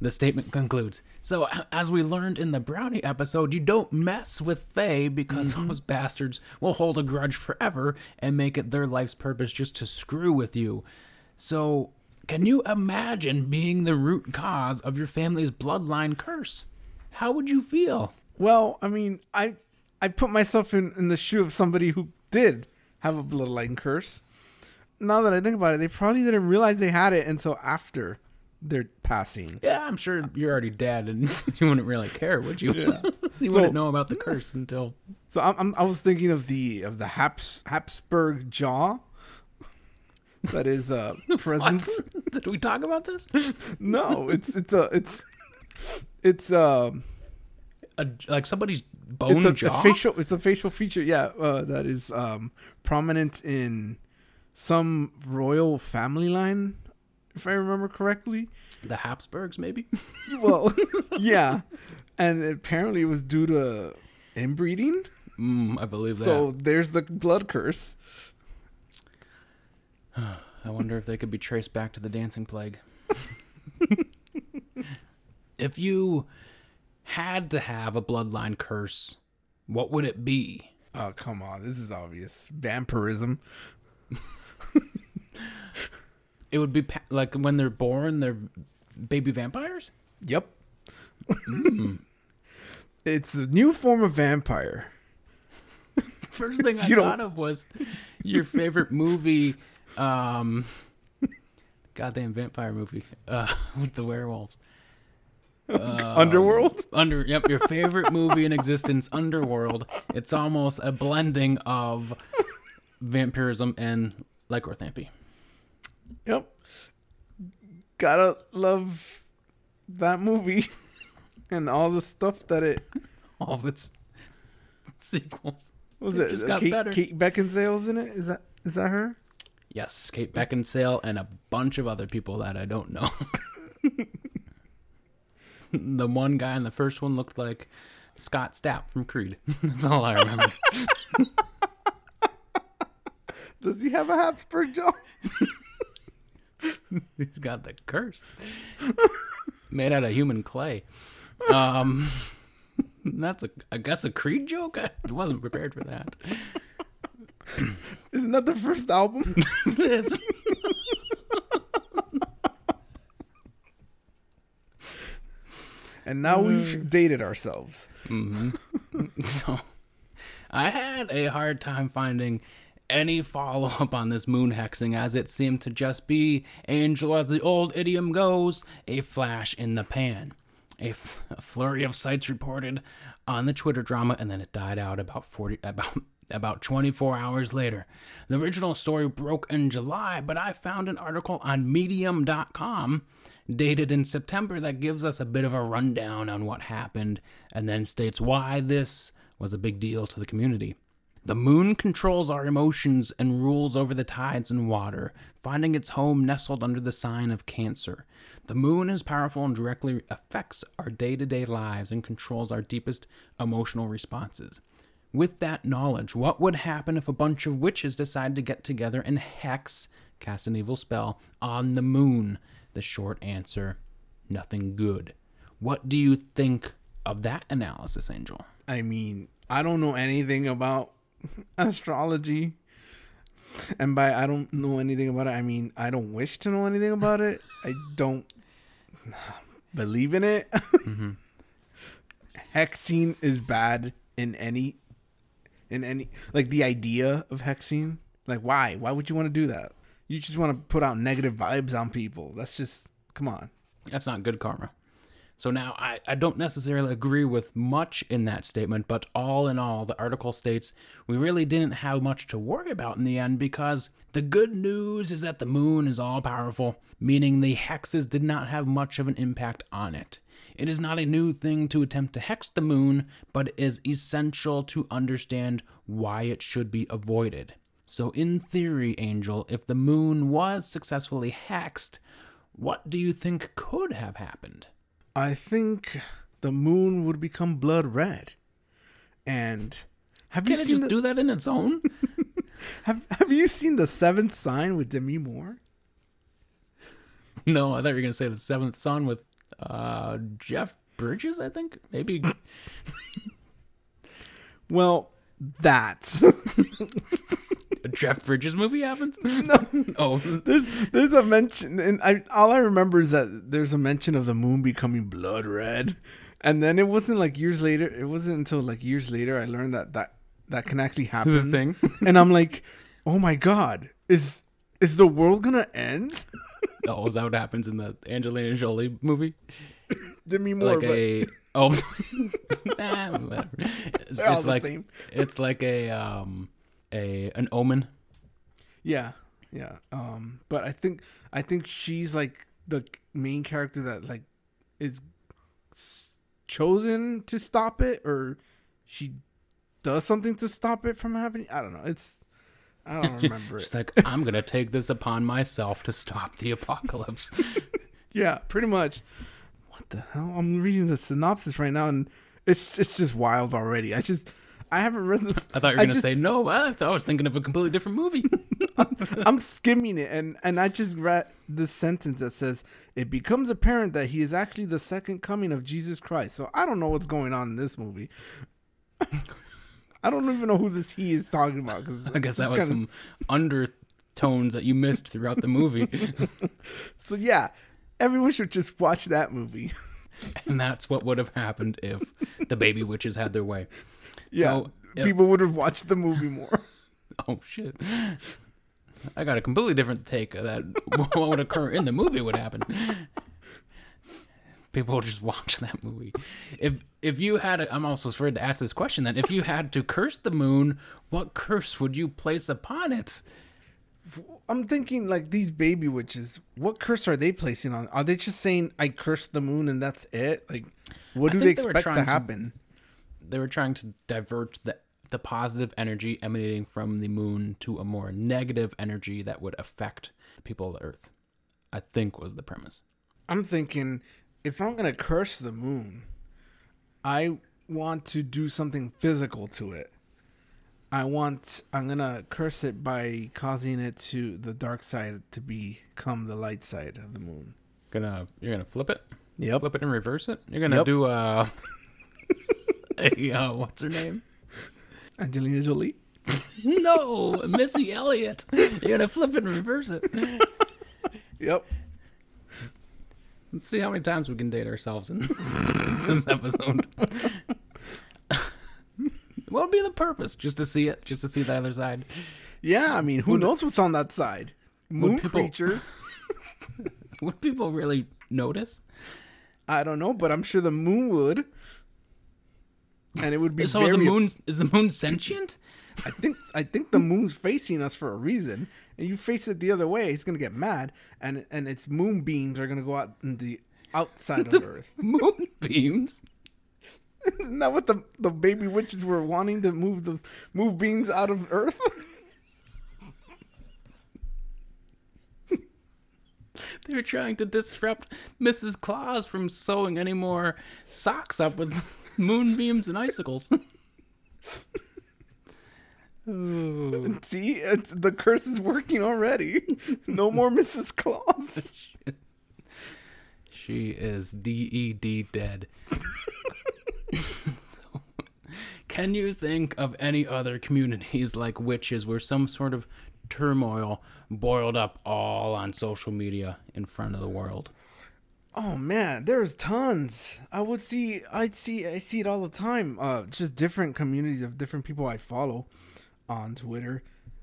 [0.00, 1.02] The statement concludes.
[1.22, 5.68] So, as we learned in the Brownie episode, you don't mess with Fae because mm-hmm.
[5.68, 9.86] those bastards will hold a grudge forever and make it their life's purpose just to
[9.86, 10.84] screw with you.
[11.38, 11.90] So,
[12.28, 16.66] can you imagine being the root cause of your family's bloodline curse?
[17.12, 18.12] How would you feel?
[18.36, 19.54] Well, I mean, I
[20.00, 22.66] I put myself in, in the shoe of somebody who did
[23.00, 24.22] have a bloodline curse.
[25.00, 28.18] Now that I think about it, they probably didn't realize they had it until after
[28.62, 29.60] their passing.
[29.62, 31.22] Yeah, I'm sure you're already dead and
[31.60, 32.72] you wouldn't really care, would you?
[32.72, 33.00] Yeah.
[33.40, 34.94] you So- wouldn't know about the curse until.
[35.30, 38.98] So I'm, I'm I was thinking of the of the Haps, Habsburg jaw.
[40.52, 41.88] That is uh present.
[42.30, 43.26] Did we talk about this?
[43.80, 45.24] No, it's it's a it's
[46.22, 47.02] it's um
[47.98, 51.86] A, like somebody's bone it's a, a facial it's a facial feature yeah uh, that
[51.86, 52.50] is um
[52.82, 53.96] prominent in
[54.54, 56.76] some royal family line
[57.34, 58.48] if i remember correctly
[58.82, 59.86] the Habsburgs, maybe?
[60.40, 60.72] well
[61.18, 61.62] yeah
[62.18, 63.94] and apparently it was due to
[64.34, 65.04] inbreeding
[65.38, 66.24] Mm, I believe that.
[66.24, 67.94] so there's the blood curse
[70.16, 72.78] I wonder if they could be traced back to the dancing plague.
[75.58, 76.26] if you
[77.10, 79.16] had to have a bloodline curse,
[79.66, 80.70] what would it be?
[80.98, 83.38] oh come on this is obvious vampirism
[86.52, 88.38] It would be pa- like when they're born, they're
[89.08, 89.90] baby vampires?
[90.24, 90.46] yep
[93.04, 94.86] it's a new form of vampire
[96.30, 97.66] First thing I thought of was
[98.22, 99.54] your favorite movie,
[99.98, 100.64] um,
[101.94, 104.56] goddamn vampire movie uh, with the werewolves.
[105.68, 109.84] Um, underworld Under yep, your favorite movie in existence, Underworld.
[110.14, 112.14] It's almost a blending of
[113.00, 115.10] vampirism and lycanthropy.
[116.26, 116.46] Yep.
[117.98, 119.22] Gotta love
[119.88, 120.66] that movie
[121.50, 122.86] and all the stuff that it
[123.40, 123.92] All of its
[124.98, 125.72] sequels.
[125.98, 126.30] what was It it.
[126.30, 126.92] just got Kate, better.
[126.92, 128.08] Kate Beckinsale's in it.
[128.16, 129.16] Is that is that her?
[129.70, 133.08] Yes, Kate Beckinsale and a bunch of other people that I don't know.
[135.72, 137.68] the one guy in the first one looked like
[138.16, 139.36] Scott Stapp from Creed.
[139.62, 140.46] That's all I remember.
[143.62, 144.92] Does he have a Habsburg jaw?
[147.16, 148.22] He's got the curse.
[149.70, 150.84] Made out of human clay.
[151.52, 152.08] Um
[153.04, 154.78] that's a I guess a Creed joke.
[154.78, 156.14] I wasn't prepared for that.
[158.12, 159.34] Isn't that the first album?
[159.76, 160.16] This?
[166.06, 166.88] And now we've mm.
[166.88, 167.88] dated ourselves.
[168.06, 168.50] Mm-hmm.
[169.24, 169.60] So
[170.50, 172.40] I had a hard time finding
[172.88, 177.28] any follow up on this moon hexing as it seemed to just be angel as
[177.28, 180.32] the old idiom goes, a flash in the pan.
[180.78, 182.82] A, f- a flurry of sites reported
[183.26, 185.98] on the Twitter drama and then it died out about 40 about
[186.30, 187.86] about 24 hours later.
[188.28, 193.02] The original story broke in July, but I found an article on medium.com
[193.54, 197.20] dated in September that gives us a bit of a rundown on what happened
[197.52, 200.74] and then states why this was a big deal to the community.
[201.26, 206.24] The moon controls our emotions and rules over the tides and water, finding its home
[206.24, 208.06] nestled under the sign of Cancer.
[208.46, 212.62] The moon is powerful and directly affects our day to day lives and controls our
[212.62, 213.08] deepest
[213.40, 214.60] emotional responses.
[215.12, 219.00] With that knowledge, what would happen if a bunch of witches decide to get together
[219.00, 219.88] and hex,
[220.20, 222.38] cast an evil spell, on the moon?
[222.76, 223.78] The short answer
[224.28, 225.14] nothing good.
[225.60, 226.74] What do you think
[227.06, 228.44] of that analysis, Angel?
[228.68, 230.90] I mean, I don't know anything about
[231.56, 232.52] astrology.
[233.78, 236.66] And by I don't know anything about it, I mean I don't wish to know
[236.66, 237.42] anything about it.
[237.64, 238.30] I don't
[239.74, 240.50] believe in it.
[240.50, 241.12] Mm-hmm.
[242.54, 244.76] Hexing is bad in any
[245.70, 247.96] in any like the idea of hexing.
[248.26, 248.76] Like why?
[248.76, 249.72] Why would you want to do that?
[250.08, 252.32] You just want to put out negative vibes on people.
[252.36, 253.50] That's just come on.
[253.90, 254.70] That's not good karma.
[255.38, 259.58] So now I, I don't necessarily agree with much in that statement, but all in
[259.58, 260.72] all, the article states
[261.06, 265.12] we really didn't have much to worry about in the end because the good news
[265.12, 269.08] is that the moon is all powerful, meaning the hexes did not have much of
[269.08, 270.20] an impact on it.
[270.54, 274.62] It is not a new thing to attempt to hex the moon, but is essential
[274.64, 277.54] to understand why it should be avoided.
[277.86, 281.98] So, in theory, Angel, if the moon was successfully hexed,
[282.52, 284.66] what do you think could have happened?
[285.14, 286.00] I think
[286.40, 288.32] the moon would become blood red.
[289.24, 289.78] And
[290.30, 291.80] have you Can't it seen just the, do that in its own?
[292.84, 295.56] have have you seen the seventh sign with Demi Moore?
[297.46, 299.22] no, I thought you were going to say the seventh son with
[299.60, 302.22] Uh, Jeff Bridges, I think maybe.
[304.68, 305.10] Well,
[305.60, 306.24] that's
[307.96, 309.18] Jeff Bridges movie happens.
[309.24, 309.66] no.
[309.98, 314.14] Oh, There's there's a mention, and I all I remember is that there's a mention
[314.14, 315.96] of the moon becoming blood red,
[316.42, 317.88] and then it wasn't like years later.
[317.88, 320.12] It wasn't until like years later I learned that that
[320.48, 321.50] that can actually this happen.
[321.50, 321.76] thing.
[322.06, 322.62] and I'm like,
[323.06, 324.42] oh my god, is
[324.80, 326.26] is the world gonna end?
[326.86, 329.34] Oh, is that what happens in the Angelina Jolie movie?
[330.28, 331.68] Demi Moore, like but a oh,
[332.78, 333.44] Nah.
[333.58, 336.50] It's, it's like it's like a um
[336.96, 337.88] a an omen.
[338.82, 339.12] Yeah,
[339.52, 339.76] yeah.
[339.92, 344.22] Um, but I think I think she's like the main character that like
[344.80, 345.00] is
[346.48, 348.38] chosen to stop it, or
[348.84, 349.14] she
[349.82, 351.46] does something to stop it from happening.
[351.50, 351.82] I don't know.
[351.84, 352.20] It's
[352.84, 353.62] I don't remember it.
[353.62, 357.30] She's like, I'm gonna take this upon myself to stop the apocalypse.
[358.16, 359.02] Yeah, pretty much.
[359.68, 360.32] What the hell?
[360.34, 362.08] I'm reading the synopsis right now, and
[362.46, 363.94] it's it's just wild already.
[363.94, 364.32] I just
[364.70, 365.42] I haven't read the.
[365.54, 366.48] I thought you were gonna say no.
[366.48, 368.24] I thought I was thinking of a completely different movie.
[369.26, 373.92] I'm skimming it, and and I just read this sentence that says it becomes apparent
[373.92, 376.34] that he is actually the second coming of Jesus Christ.
[376.34, 378.08] So I don't know what's going on in this movie.
[380.02, 381.84] I don't even know who this he is talking about.
[381.84, 382.88] Cause I guess that was kinda- some
[383.28, 385.88] undertones that you missed throughout the movie,
[387.02, 387.48] So yeah,
[388.00, 389.72] everyone should just watch that movie.
[390.46, 392.00] and that's what would have happened if
[392.48, 393.66] the baby witches had their way.
[394.30, 395.04] Yeah, So, yeah.
[395.04, 396.60] people would have watched the movie more.
[397.28, 397.74] Oh shit!
[399.16, 400.64] I got a completely different take of that.
[401.16, 402.62] What would occur in the movie would happen.
[404.72, 406.12] People would just watch that movie.
[406.58, 409.04] If if you had, i I'm also afraid to ask this question.
[409.04, 413.22] Then, if you had to curse the moon, what curse would you place upon it?
[414.48, 416.40] I'm thinking like these baby witches.
[416.56, 417.88] What curse are they placing on?
[417.88, 420.44] Are they just saying I curse the moon and that's it?
[420.50, 420.66] Like,
[421.14, 422.52] what do they expect to trying to- happen?
[423.30, 424.78] They were trying to divert the
[425.10, 430.10] the positive energy emanating from the moon to a more negative energy that would affect
[430.34, 431.12] the people of the Earth.
[431.72, 432.82] I think was the premise.
[433.28, 434.00] I'm thinking
[434.42, 436.02] if I'm gonna curse the moon,
[437.04, 439.90] I want to do something physical to it.
[440.92, 446.26] I want I'm gonna curse it by causing it to the dark side to become
[446.26, 447.54] the light side of the moon.
[447.90, 449.02] Gonna you're gonna flip it.
[449.38, 449.60] Yep.
[449.60, 450.40] flip it and reverse it.
[450.48, 450.86] You're gonna Yep.
[450.86, 451.46] do uh,
[452.98, 454.22] a uh, what's her name?
[455.18, 455.96] Angelina Jolie.
[456.64, 458.44] No, Missy Elliott.
[458.52, 460.02] You're gonna flip it and reverse it.
[461.38, 461.64] Yep.
[463.52, 465.20] Let's see how many times we can date ourselves in
[466.06, 466.86] this episode.
[469.48, 470.34] what would be the purpose?
[470.34, 472.04] Just to see it, just to see the other side.
[472.62, 474.52] Yeah, I mean, who Would- knows what's on that side?
[474.90, 475.80] Moon people- creatures.
[477.22, 478.82] Would people really notice?
[479.68, 481.44] I don't know, but I'm sure the moon would.
[483.22, 485.58] And it would be So very is the moon is the moon sentient?
[486.04, 488.68] I think I think the moon's facing us for a reason.
[488.98, 492.58] And you face it the other way, it's gonna get mad, and and its moonbeams
[492.58, 493.60] are gonna go out in the
[493.94, 494.90] outside of Earth.
[494.96, 496.22] Moonbeams.
[497.40, 500.20] Isn't that what the the baby witches were wanting to move the
[500.52, 501.78] move beings out of Earth?
[506.86, 508.80] They were trying to disrupt Mrs.
[508.80, 510.56] Claus from sewing any more
[510.88, 511.74] socks up with
[512.18, 513.50] moonbeams and icicles.
[516.28, 517.18] Ooh.
[517.22, 519.62] See, it's, the curse is working already.
[520.06, 520.94] No more Mrs.
[520.94, 521.72] Claus.
[523.50, 525.66] She is DED dead.
[527.12, 528.00] So,
[528.88, 532.86] can you think of any other communities like witches where some sort of
[533.28, 537.70] turmoil boiled up all on social media in front of the world?
[538.58, 540.40] Oh man, there's tons.
[540.50, 542.96] I would see, I'd see, I see it all the time.
[542.98, 545.66] Uh, just different communities of different people I follow
[546.26, 547.02] on Twitter.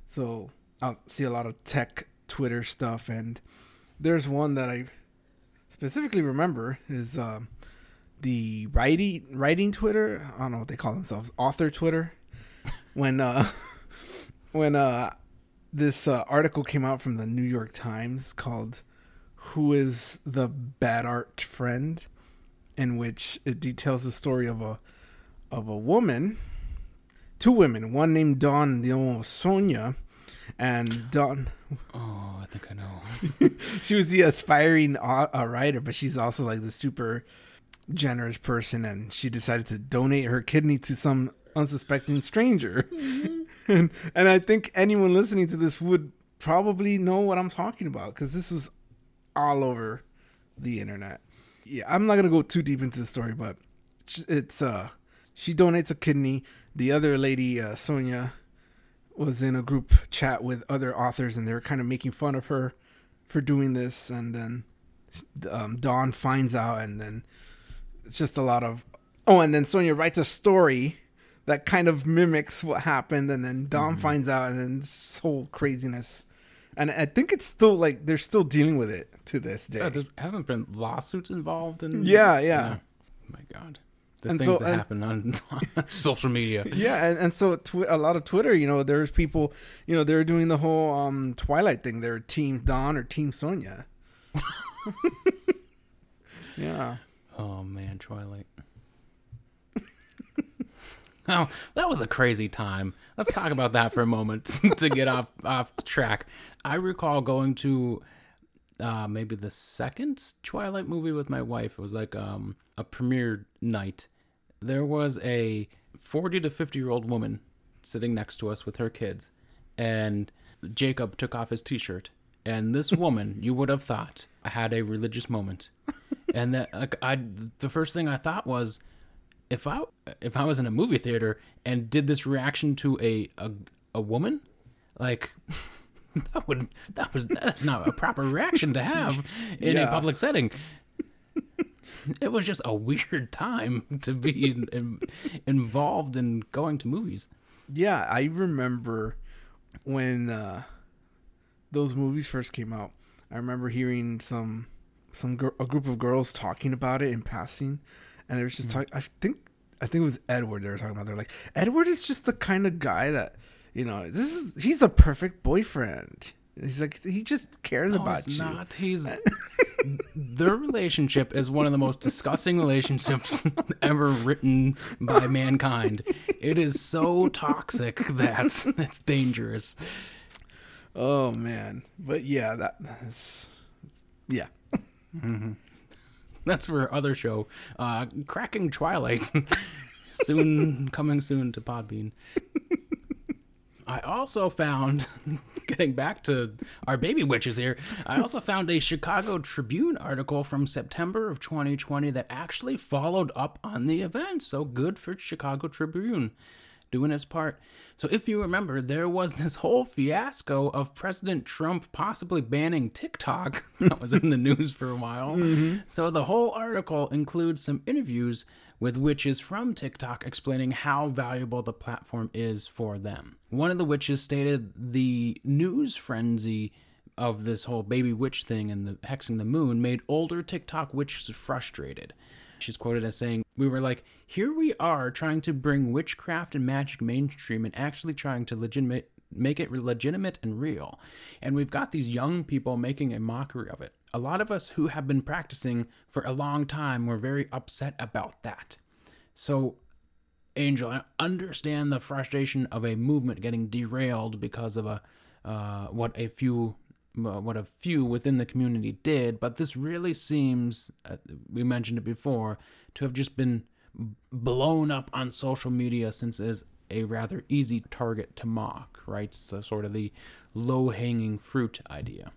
[0.10, 0.50] So
[0.82, 3.40] I'll see a lot of tech Twitter stuff, and
[4.00, 4.86] there's one that I
[5.70, 7.48] specifically remember is um,
[8.22, 10.34] the writing writing Twitter.
[10.36, 12.14] I don't know what they call themselves, author Twitter.
[12.96, 13.48] when uh,
[14.52, 15.14] when uh,
[15.72, 18.82] this uh, article came out from the New York Times called
[19.52, 22.04] "Who is the Bad Art Friend,"
[22.78, 24.80] in which it details the story of a
[25.52, 26.38] of a woman,
[27.40, 29.96] two women, one named Dawn, and the other one was Sonia.
[30.60, 31.50] And Dawn,
[31.94, 33.50] Oh, I think I know.
[33.84, 37.26] she was the aspiring uh, uh, writer, but she's also like the super
[37.94, 42.88] generous person, and she decided to donate her kidney to some unsuspecting stranger.
[43.68, 48.14] and and I think anyone listening to this would probably know what I'm talking about
[48.14, 48.70] because this was
[49.36, 50.04] all over
[50.58, 51.22] the internet.
[51.66, 53.58] yeah, I'm not gonna go too deep into the story, but
[54.28, 54.90] it's uh,
[55.34, 56.44] she donates a kidney.
[56.76, 58.34] The other lady, uh, Sonia,
[59.16, 62.36] was in a group chat with other authors, and they were kind of making fun
[62.36, 62.74] of her
[63.28, 64.10] for doing this.
[64.10, 64.64] And then
[65.50, 67.24] um, Dawn finds out, and then
[68.06, 68.84] it's just a lot of
[69.28, 71.00] oh, and then Sonia writes a story
[71.46, 74.02] that kind of mimics what happened, and then Dawn mm-hmm.
[74.02, 76.26] finds out, and then this whole craziness.
[76.76, 79.80] And I think it's still like they're still dealing with it to this day.
[79.80, 82.06] Yeah, there hasn't been lawsuits involved in.
[82.06, 82.78] Yeah, yeah.
[82.80, 83.80] Oh my god
[84.24, 86.64] the and things so, that and, happen on, on, social media.
[86.74, 89.54] Yeah, and, and so tw- a lot of Twitter, you know, there's people,
[89.86, 92.02] you know, they're doing the whole um, Twilight thing.
[92.02, 93.86] They're Team Dawn or Team Sonia.
[96.58, 96.98] yeah.
[97.38, 98.48] Oh man, Twilight.
[101.28, 102.94] oh, that was a crazy time.
[103.18, 104.46] Let's talk about that for a moment
[104.78, 106.26] to get off off track.
[106.66, 108.02] I recall going to
[108.80, 111.74] uh, maybe the second Twilight movie with my wife.
[111.74, 114.08] It was like um, a premiere night,
[114.62, 115.68] there was a
[116.00, 117.40] 40 to 50 year old woman
[117.82, 119.32] sitting next to us with her kids,
[119.78, 120.32] and
[120.74, 122.10] Jacob took off his t shirt.
[122.46, 125.70] And this woman, you would have thought, had a religious moment.
[126.34, 127.20] and that like, I,
[127.60, 128.80] the first thing I thought was,
[129.54, 129.82] if I
[130.22, 133.52] if I was in a movie theater and did this reaction to a a,
[133.96, 134.42] a woman,
[135.00, 135.32] like
[136.34, 139.26] that would that was that's not a proper reaction to have
[139.60, 139.84] in yeah.
[139.84, 140.52] a public setting
[142.22, 145.00] it was just a weird time to be in, in,
[145.46, 147.28] involved in going to movies.
[147.72, 149.16] Yeah, I remember
[149.84, 150.64] when uh,
[151.72, 152.92] those movies first came out.
[153.32, 154.68] I remember hearing some
[155.12, 157.80] some gr- a group of girls talking about it in passing,
[158.28, 158.80] and they were just mm-hmm.
[158.80, 158.98] talking.
[158.98, 159.38] I think
[159.84, 161.08] I think it was Edward they were talking about.
[161.08, 163.36] They're like, Edward is just the kind of guy that
[163.74, 164.10] you know.
[164.10, 166.32] This is he's a perfect boyfriend.
[166.58, 168.46] He's like he just cares no, about he's you.
[168.46, 169.12] Not he's
[170.16, 173.46] their relationship is one of the most disgusting relationships
[173.82, 176.04] ever written by mankind.
[176.40, 179.76] It is so toxic that it's dangerous.
[180.96, 183.50] Oh man, but yeah, that, that's
[184.30, 184.48] yeah.
[185.14, 185.54] Mm-hmm.
[186.46, 187.48] That's for other show.
[187.80, 189.24] Uh, Cracking Twilight,
[190.14, 192.12] soon coming soon to Podbean.
[193.86, 195.08] I also found,
[195.68, 196.56] getting back to
[196.88, 202.10] our baby witches here, I also found a Chicago Tribune article from September of 2020
[202.12, 204.44] that actually followed up on the event.
[204.44, 206.32] So good for Chicago Tribune
[206.94, 207.60] doing its part.
[207.98, 213.66] So if you remember, there was this whole fiasco of President Trump possibly banning TikTok
[213.80, 215.36] that was in the news for a while.
[215.36, 215.80] Mm-hmm.
[215.88, 218.46] So the whole article includes some interviews
[218.80, 223.38] with witches from TikTok explaining how valuable the platform is for them.
[223.50, 226.74] One of the witches stated the news frenzy
[227.18, 231.34] of this whole baby witch thing and the hexing the moon made older TikTok witches
[231.36, 232.14] frustrated.
[232.64, 236.66] She's quoted as saying, We were like, here we are trying to bring witchcraft and
[236.66, 241.00] magic mainstream and actually trying to legitimate make it legitimate and real.
[241.42, 243.94] And we've got these young people making a mockery of it.
[244.14, 247.96] A lot of us who have been practicing for a long time were very upset
[247.98, 248.78] about that.
[249.34, 249.78] So,
[250.56, 255.02] Angel, I understand the frustration of a movement getting derailed because of a
[255.44, 256.76] uh, what a few
[257.16, 261.18] what a few within the community did, but this really seems, uh,
[261.52, 262.58] we mentioned it before,
[262.96, 263.64] to have just been
[264.32, 269.34] blown up on social media since it is a rather easy target to mock, right?
[269.34, 270.12] So, sort of the
[270.54, 272.32] low hanging fruit idea.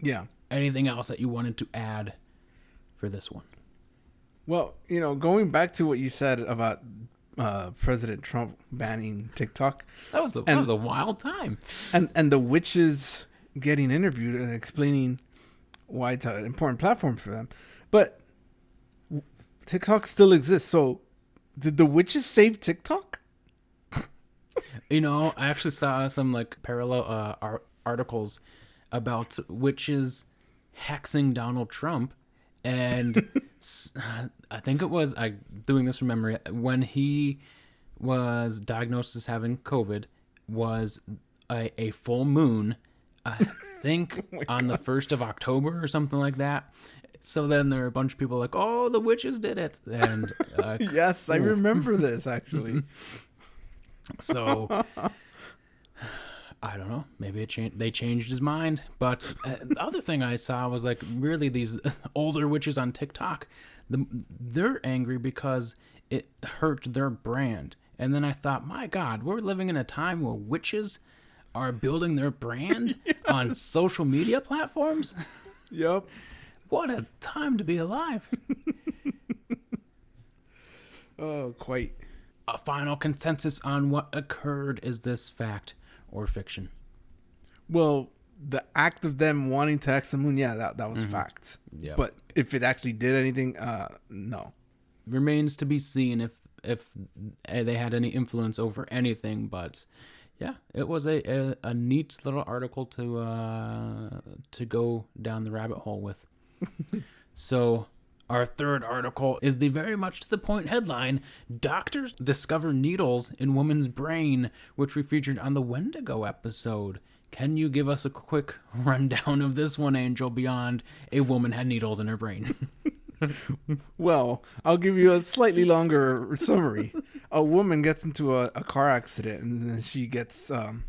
[0.00, 0.26] Yeah.
[0.50, 2.14] Anything else that you wanted to add
[2.96, 3.44] for this one?
[4.46, 6.82] Well, you know, going back to what you said about
[7.36, 11.58] uh, President Trump banning TikTok, that was a, and, that was a wild time,
[11.92, 13.26] and and the witches
[13.58, 15.20] getting interviewed and explaining
[15.86, 17.48] why it's an important platform for them,
[17.90, 18.20] but
[19.66, 20.68] TikTok still exists.
[20.68, 21.00] So,
[21.58, 23.20] did the witches save TikTok?
[24.90, 27.04] you know, I actually saw some like parallel
[27.42, 28.40] uh, articles
[28.92, 30.26] about witches
[30.86, 32.14] hexing Donald Trump,
[32.64, 33.28] and
[34.50, 35.34] I think it was I
[35.66, 37.40] doing this from memory when he
[37.98, 40.04] was diagnosed as having COVID
[40.48, 41.00] was
[41.50, 42.76] a, a full moon.
[43.26, 43.46] I
[43.82, 46.72] think oh on the first of October or something like that.
[47.20, 50.32] So then there are a bunch of people like, "Oh, the witches did it!" And
[50.58, 52.82] uh, yes, I remember this actually.
[54.20, 54.68] so
[56.62, 57.04] I don't know.
[57.18, 57.78] Maybe it changed.
[57.78, 58.82] They changed his mind.
[58.98, 61.78] But uh, the other thing I saw was like really these
[62.14, 63.46] older witches on TikTok.
[63.88, 64.06] The,
[64.40, 65.76] they're angry because
[66.10, 67.76] it hurt their brand.
[67.98, 70.98] And then I thought, my God, we're living in a time where witches
[71.56, 73.14] are building their brand yeah.
[73.26, 75.14] on social media platforms.
[75.70, 76.06] Yep.
[76.68, 78.28] What a time to be alive.
[81.18, 81.94] Oh, quite.
[82.46, 85.72] a final consensus on what occurred is this fact
[86.12, 86.68] or fiction?
[87.70, 91.56] Well, the act of them wanting to X the moon, yeah, that that was fact.
[91.78, 91.94] Yeah.
[91.96, 94.52] But if it actually did anything, uh, no.
[95.06, 96.32] Remains to be seen if
[96.62, 96.90] if
[97.46, 99.86] eh, they had any influence over anything, but
[100.38, 104.20] yeah, it was a, a, a neat little article to uh,
[104.52, 106.26] to go down the rabbit hole with.
[107.34, 107.86] so
[108.28, 111.20] our third article is the very much to the point headline
[111.60, 117.00] Doctors discover needles in woman's brain, which we featured on the Wendigo episode.
[117.30, 120.82] Can you give us a quick rundown of this one, Angel, beyond
[121.12, 122.68] a woman had needles in her brain?
[123.98, 126.92] Well, I'll give you a slightly longer summary.
[127.30, 130.84] a woman gets into a, a car accident and then she gets um,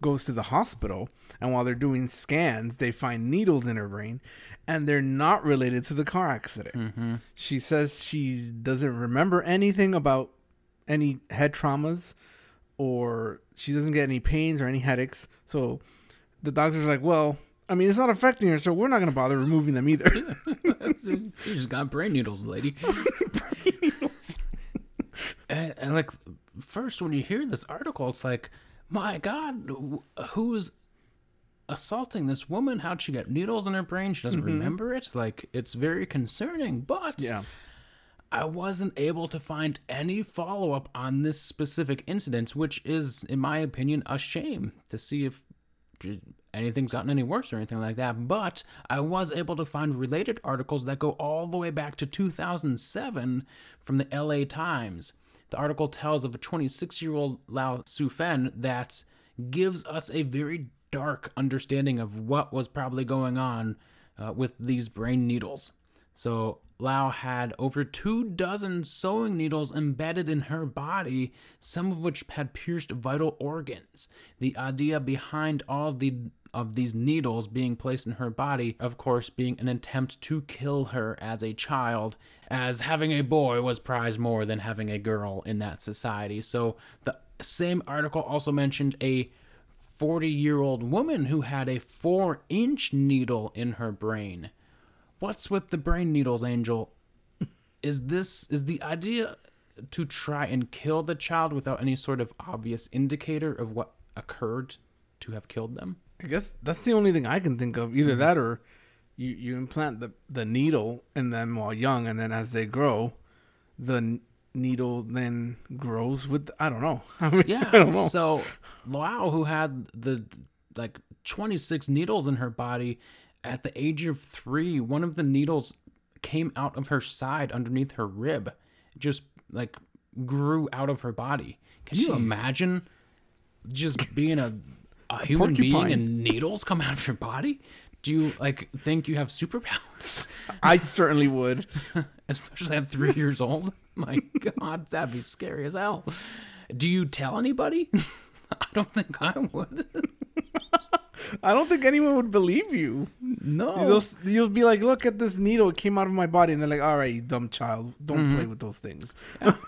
[0.00, 1.08] goes to the hospital.
[1.40, 4.20] And while they're doing scans, they find needles in her brain,
[4.66, 7.20] and they're not related to the car accident.
[7.34, 10.30] She says she doesn't remember anything about
[10.86, 12.14] any head traumas,
[12.76, 15.26] or she doesn't get any pains or any headaches.
[15.46, 15.80] So
[16.42, 17.38] the doctor's like, "Well."
[17.68, 20.12] I mean, it's not affecting her, so we're not going to bother removing them either.
[21.02, 22.74] you just got brain needles, lady.
[25.48, 26.10] and, and like,
[26.60, 28.50] first when you hear this article, it's like,
[28.88, 29.70] my God,
[30.30, 30.72] who's
[31.68, 32.80] assaulting this woman?
[32.80, 34.14] How'd she get needles in her brain?
[34.14, 34.50] She doesn't mm-hmm.
[34.50, 35.10] remember it.
[35.14, 36.80] Like, it's very concerning.
[36.80, 37.42] But yeah.
[38.30, 43.38] I wasn't able to find any follow up on this specific incident, which is, in
[43.38, 45.42] my opinion, a shame to see if
[46.54, 48.28] anything's gotten any worse or anything like that.
[48.28, 52.06] But I was able to find related articles that go all the way back to
[52.06, 53.46] 2007
[53.80, 55.12] from the LA Times.
[55.50, 59.04] The article tells of a 26 year old Lao Sufen that
[59.50, 63.76] gives us a very dark understanding of what was probably going on
[64.18, 65.72] uh, with these brain needles.
[66.14, 72.24] So Lau had over two dozen sewing needles embedded in her body, some of which
[72.30, 74.08] had pierced vital organs.
[74.40, 76.16] The idea behind all of the
[76.52, 80.86] of these needles being placed in her body, of course, being an attempt to kill
[80.86, 82.16] her as a child,
[82.48, 86.42] as having a boy was prized more than having a girl in that society.
[86.42, 89.30] So the same article also mentioned a
[89.70, 94.50] 40 year old woman who had a four inch needle in her brain.
[95.22, 96.90] What's with the brain needles, Angel?
[97.82, 99.36] Is this is the idea
[99.92, 104.78] to try and kill the child without any sort of obvious indicator of what occurred
[105.20, 105.98] to have killed them?
[106.20, 107.96] I guess that's the only thing I can think of.
[107.96, 108.18] Either mm-hmm.
[108.18, 108.62] that or
[109.16, 113.12] you, you implant the, the needle in them while young, and then as they grow,
[113.78, 114.20] the n-
[114.54, 116.50] needle then grows with.
[116.58, 117.00] I don't know.
[117.20, 117.68] I mean, Yeah.
[117.72, 118.08] I don't know.
[118.08, 118.42] So
[118.88, 120.24] Lau, who had the
[120.76, 122.98] like 26 needles in her body
[123.44, 125.74] at the age of three, one of the needles
[126.22, 128.48] came out of her side underneath her rib,
[128.94, 129.76] It just like
[130.24, 131.58] grew out of her body.
[131.84, 132.88] Can you imagine
[133.68, 134.54] just being a
[135.10, 137.60] a human being and needles come out of your body?
[138.02, 140.26] Do you like think you have superpowers?
[140.62, 141.66] I certainly would.
[142.28, 143.72] Especially at three years old.
[143.94, 146.04] My God, that'd be scary as hell.
[146.74, 147.90] Do you tell anybody?
[147.94, 149.86] I don't think I would.
[151.42, 153.06] I don't think anyone would believe you.
[153.20, 153.86] No.
[153.86, 155.68] You'll, you'll be like, look at this needle.
[155.70, 156.52] It came out of my body.
[156.52, 157.94] And they're like, all right, you dumb child.
[158.04, 158.36] Don't Mm-hmm.
[158.36, 159.14] play with those things.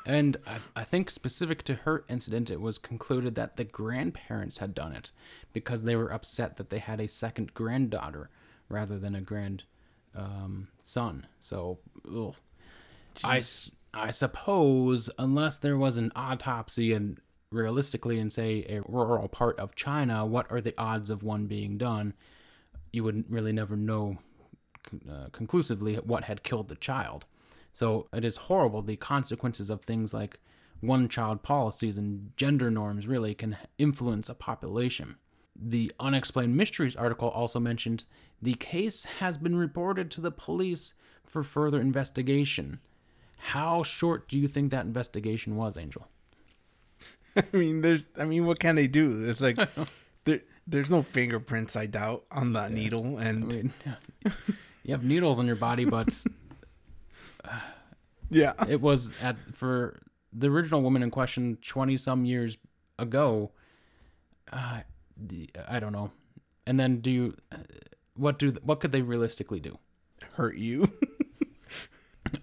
[0.06, 4.74] and I, I think specific to her incident, it was concluded that the grandparents had
[4.74, 5.10] done it
[5.52, 8.30] because they were upset that they had a second granddaughter
[8.68, 9.64] rather than a grand
[10.14, 11.26] um, son.
[11.40, 11.78] So.
[13.22, 13.42] I,
[13.92, 17.18] I suppose unless there was an autopsy and
[17.54, 21.78] realistically in say a rural part of China, what are the odds of one being
[21.78, 22.14] done?
[22.92, 24.18] You would really never know
[25.10, 27.24] uh, conclusively what had killed the child.
[27.72, 28.82] So it is horrible.
[28.82, 30.38] The consequences of things like
[30.80, 35.16] one child policies and gender norms really can influence a population.
[35.56, 38.04] The Unexplained Mysteries article also mentioned
[38.42, 40.94] the case has been reported to the police
[41.26, 42.80] for further investigation.
[43.38, 46.08] How short do you think that investigation was, Angel?
[47.52, 48.06] I mean, there's.
[48.18, 49.22] I mean, what can they do?
[49.22, 49.58] There's like,
[50.24, 51.76] there, there's no fingerprints.
[51.76, 53.72] I doubt on the needle, I and mean,
[54.84, 56.24] you have needles on your body, but
[58.30, 60.00] yeah, it was at for
[60.32, 62.58] the original woman in question 20 some years
[62.98, 63.52] ago
[64.52, 64.80] uh,
[65.68, 66.10] i don't know
[66.66, 67.58] and then do you uh,
[68.16, 69.78] what do what could they realistically do
[70.34, 70.92] hurt you.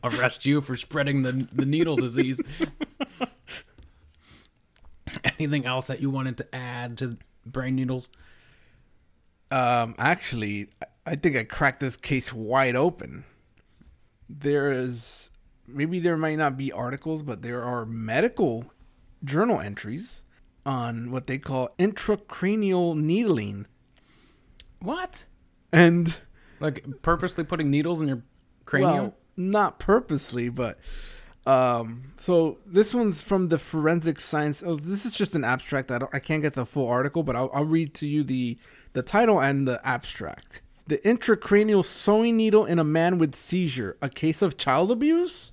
[0.04, 2.42] arrest you for spreading the the needle disease
[5.42, 8.10] anything else that you wanted to add to brain needles
[9.50, 10.70] Um, actually,
[11.06, 13.26] I think I cracked this case wide open.
[14.30, 15.32] There is
[15.68, 18.72] maybe there might not be articles, but there are medical
[19.24, 20.24] journal entries
[20.66, 23.66] on what they call intracranial needling.
[24.80, 25.26] What?
[25.74, 26.18] And
[26.60, 28.24] Like purposely putting needles in your
[28.66, 28.94] cranium?
[28.94, 30.80] well, not purposely, but
[31.46, 34.64] um so this one's from the forensic science.
[34.66, 35.92] Oh, this is just an abstract.
[35.92, 38.58] I don't i can't get the full article but I'll, I'll read to you the
[38.94, 40.62] the title and the abstract.
[40.88, 45.52] The intracranial sewing needle in a man with seizure a case of child abuse?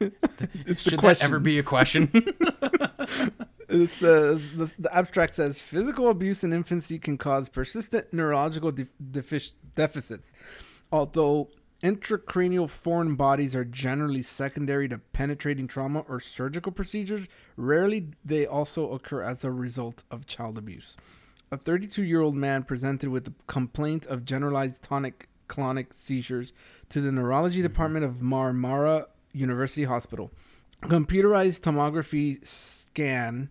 [0.66, 2.10] It's Should that ever be a question?
[3.68, 8.86] It says the, the abstract says physical abuse in infancy can cause persistent neurological de-
[9.10, 10.32] defic- deficits,
[10.92, 11.48] although
[11.84, 17.28] intracranial foreign bodies are generally secondary to penetrating trauma or surgical procedures.
[17.58, 20.96] Rarely, they also occur as a result of child abuse.
[21.52, 26.54] A 32-year-old man presented with a complaint of generalized tonic-clonic seizures
[26.88, 27.68] to the neurology mm-hmm.
[27.68, 30.32] department of Marmara University Hospital.
[30.84, 33.50] Computerized tomography scan,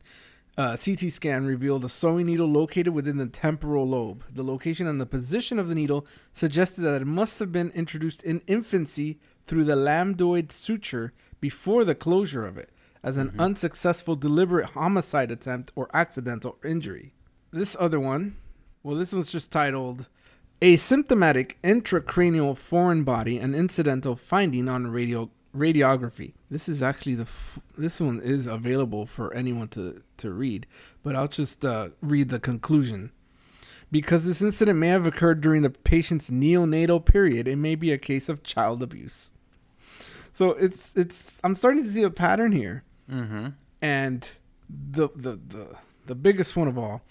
[0.58, 4.24] uh, CT scan revealed a sewing needle located within the temporal lobe.
[4.32, 8.22] The location and the position of the needle suggested that it must have been introduced
[8.24, 12.70] in infancy through the lambdoid suture before the closure of it,
[13.04, 17.14] as an unsuccessful deliberate homicide attempt or accidental injury.
[17.52, 18.38] This other one,
[18.84, 20.06] well, this one's just titled
[20.62, 26.34] Asymptomatic intracranial foreign body an incidental finding on radio radiography.
[26.50, 30.68] This is actually the f- this one is available for anyone to to read,
[31.04, 33.12] but I'll just uh, read the conclusion.
[33.92, 38.00] Because this incident may have occurred during the patient's neonatal period, it may be a
[38.00, 39.32] case of child abuse.
[40.34, 43.50] So it's it's I'm starting to see a pattern here, mm-hmm.
[43.82, 44.32] and
[44.68, 45.78] the the the
[46.08, 47.02] the biggest one of all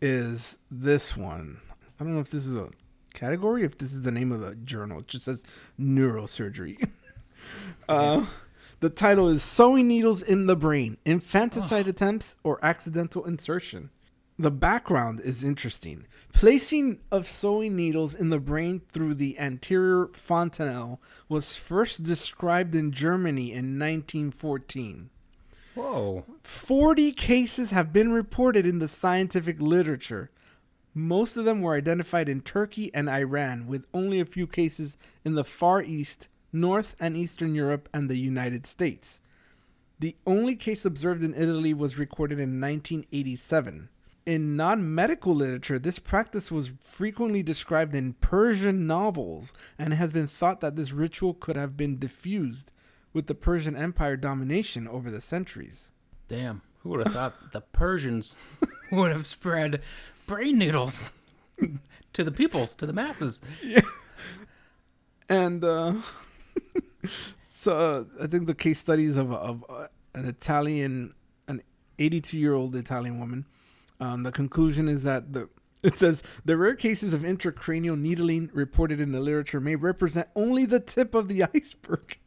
[0.00, 1.60] is this one.
[2.00, 2.70] I don't know if this is a
[3.12, 5.00] category, if this is the name of the journal.
[5.00, 5.44] It just says
[5.78, 6.88] neurosurgery.
[7.88, 8.26] uh,
[8.80, 13.90] the title is Sewing Needles in the Brain Infanticide Attempts or Accidental Insertion.
[14.40, 16.06] The background is interesting.
[16.32, 22.92] Placing of sewing needles in the brain through the anterior fontanelle was first described in
[22.92, 25.10] Germany in 1914.
[25.74, 26.24] Whoa.
[26.44, 30.30] 40 cases have been reported in the scientific literature.
[30.94, 35.34] Most of them were identified in Turkey and Iran, with only a few cases in
[35.34, 39.20] the Far East, North and Eastern Europe, and the United States.
[40.00, 43.88] The only case observed in Italy was recorded in 1987.
[44.26, 50.12] In non medical literature, this practice was frequently described in Persian novels and it has
[50.12, 52.70] been thought that this ritual could have been diffused
[53.12, 55.92] with the Persian Empire domination over the centuries.
[56.28, 56.62] Damn.
[56.80, 58.36] Who would have thought the Persians
[58.92, 59.80] would have spread
[60.26, 61.10] brain needles
[62.12, 63.40] to the peoples, to the masses?
[65.28, 65.94] and uh,
[67.52, 71.14] so uh, I think the case studies of of uh, an Italian,
[71.46, 71.62] an
[71.98, 73.46] 82 year old Italian woman.
[74.00, 75.48] Um, the conclusion is that the
[75.82, 80.64] it says the rare cases of intracranial needling reported in the literature may represent only
[80.64, 82.18] the tip of the iceberg.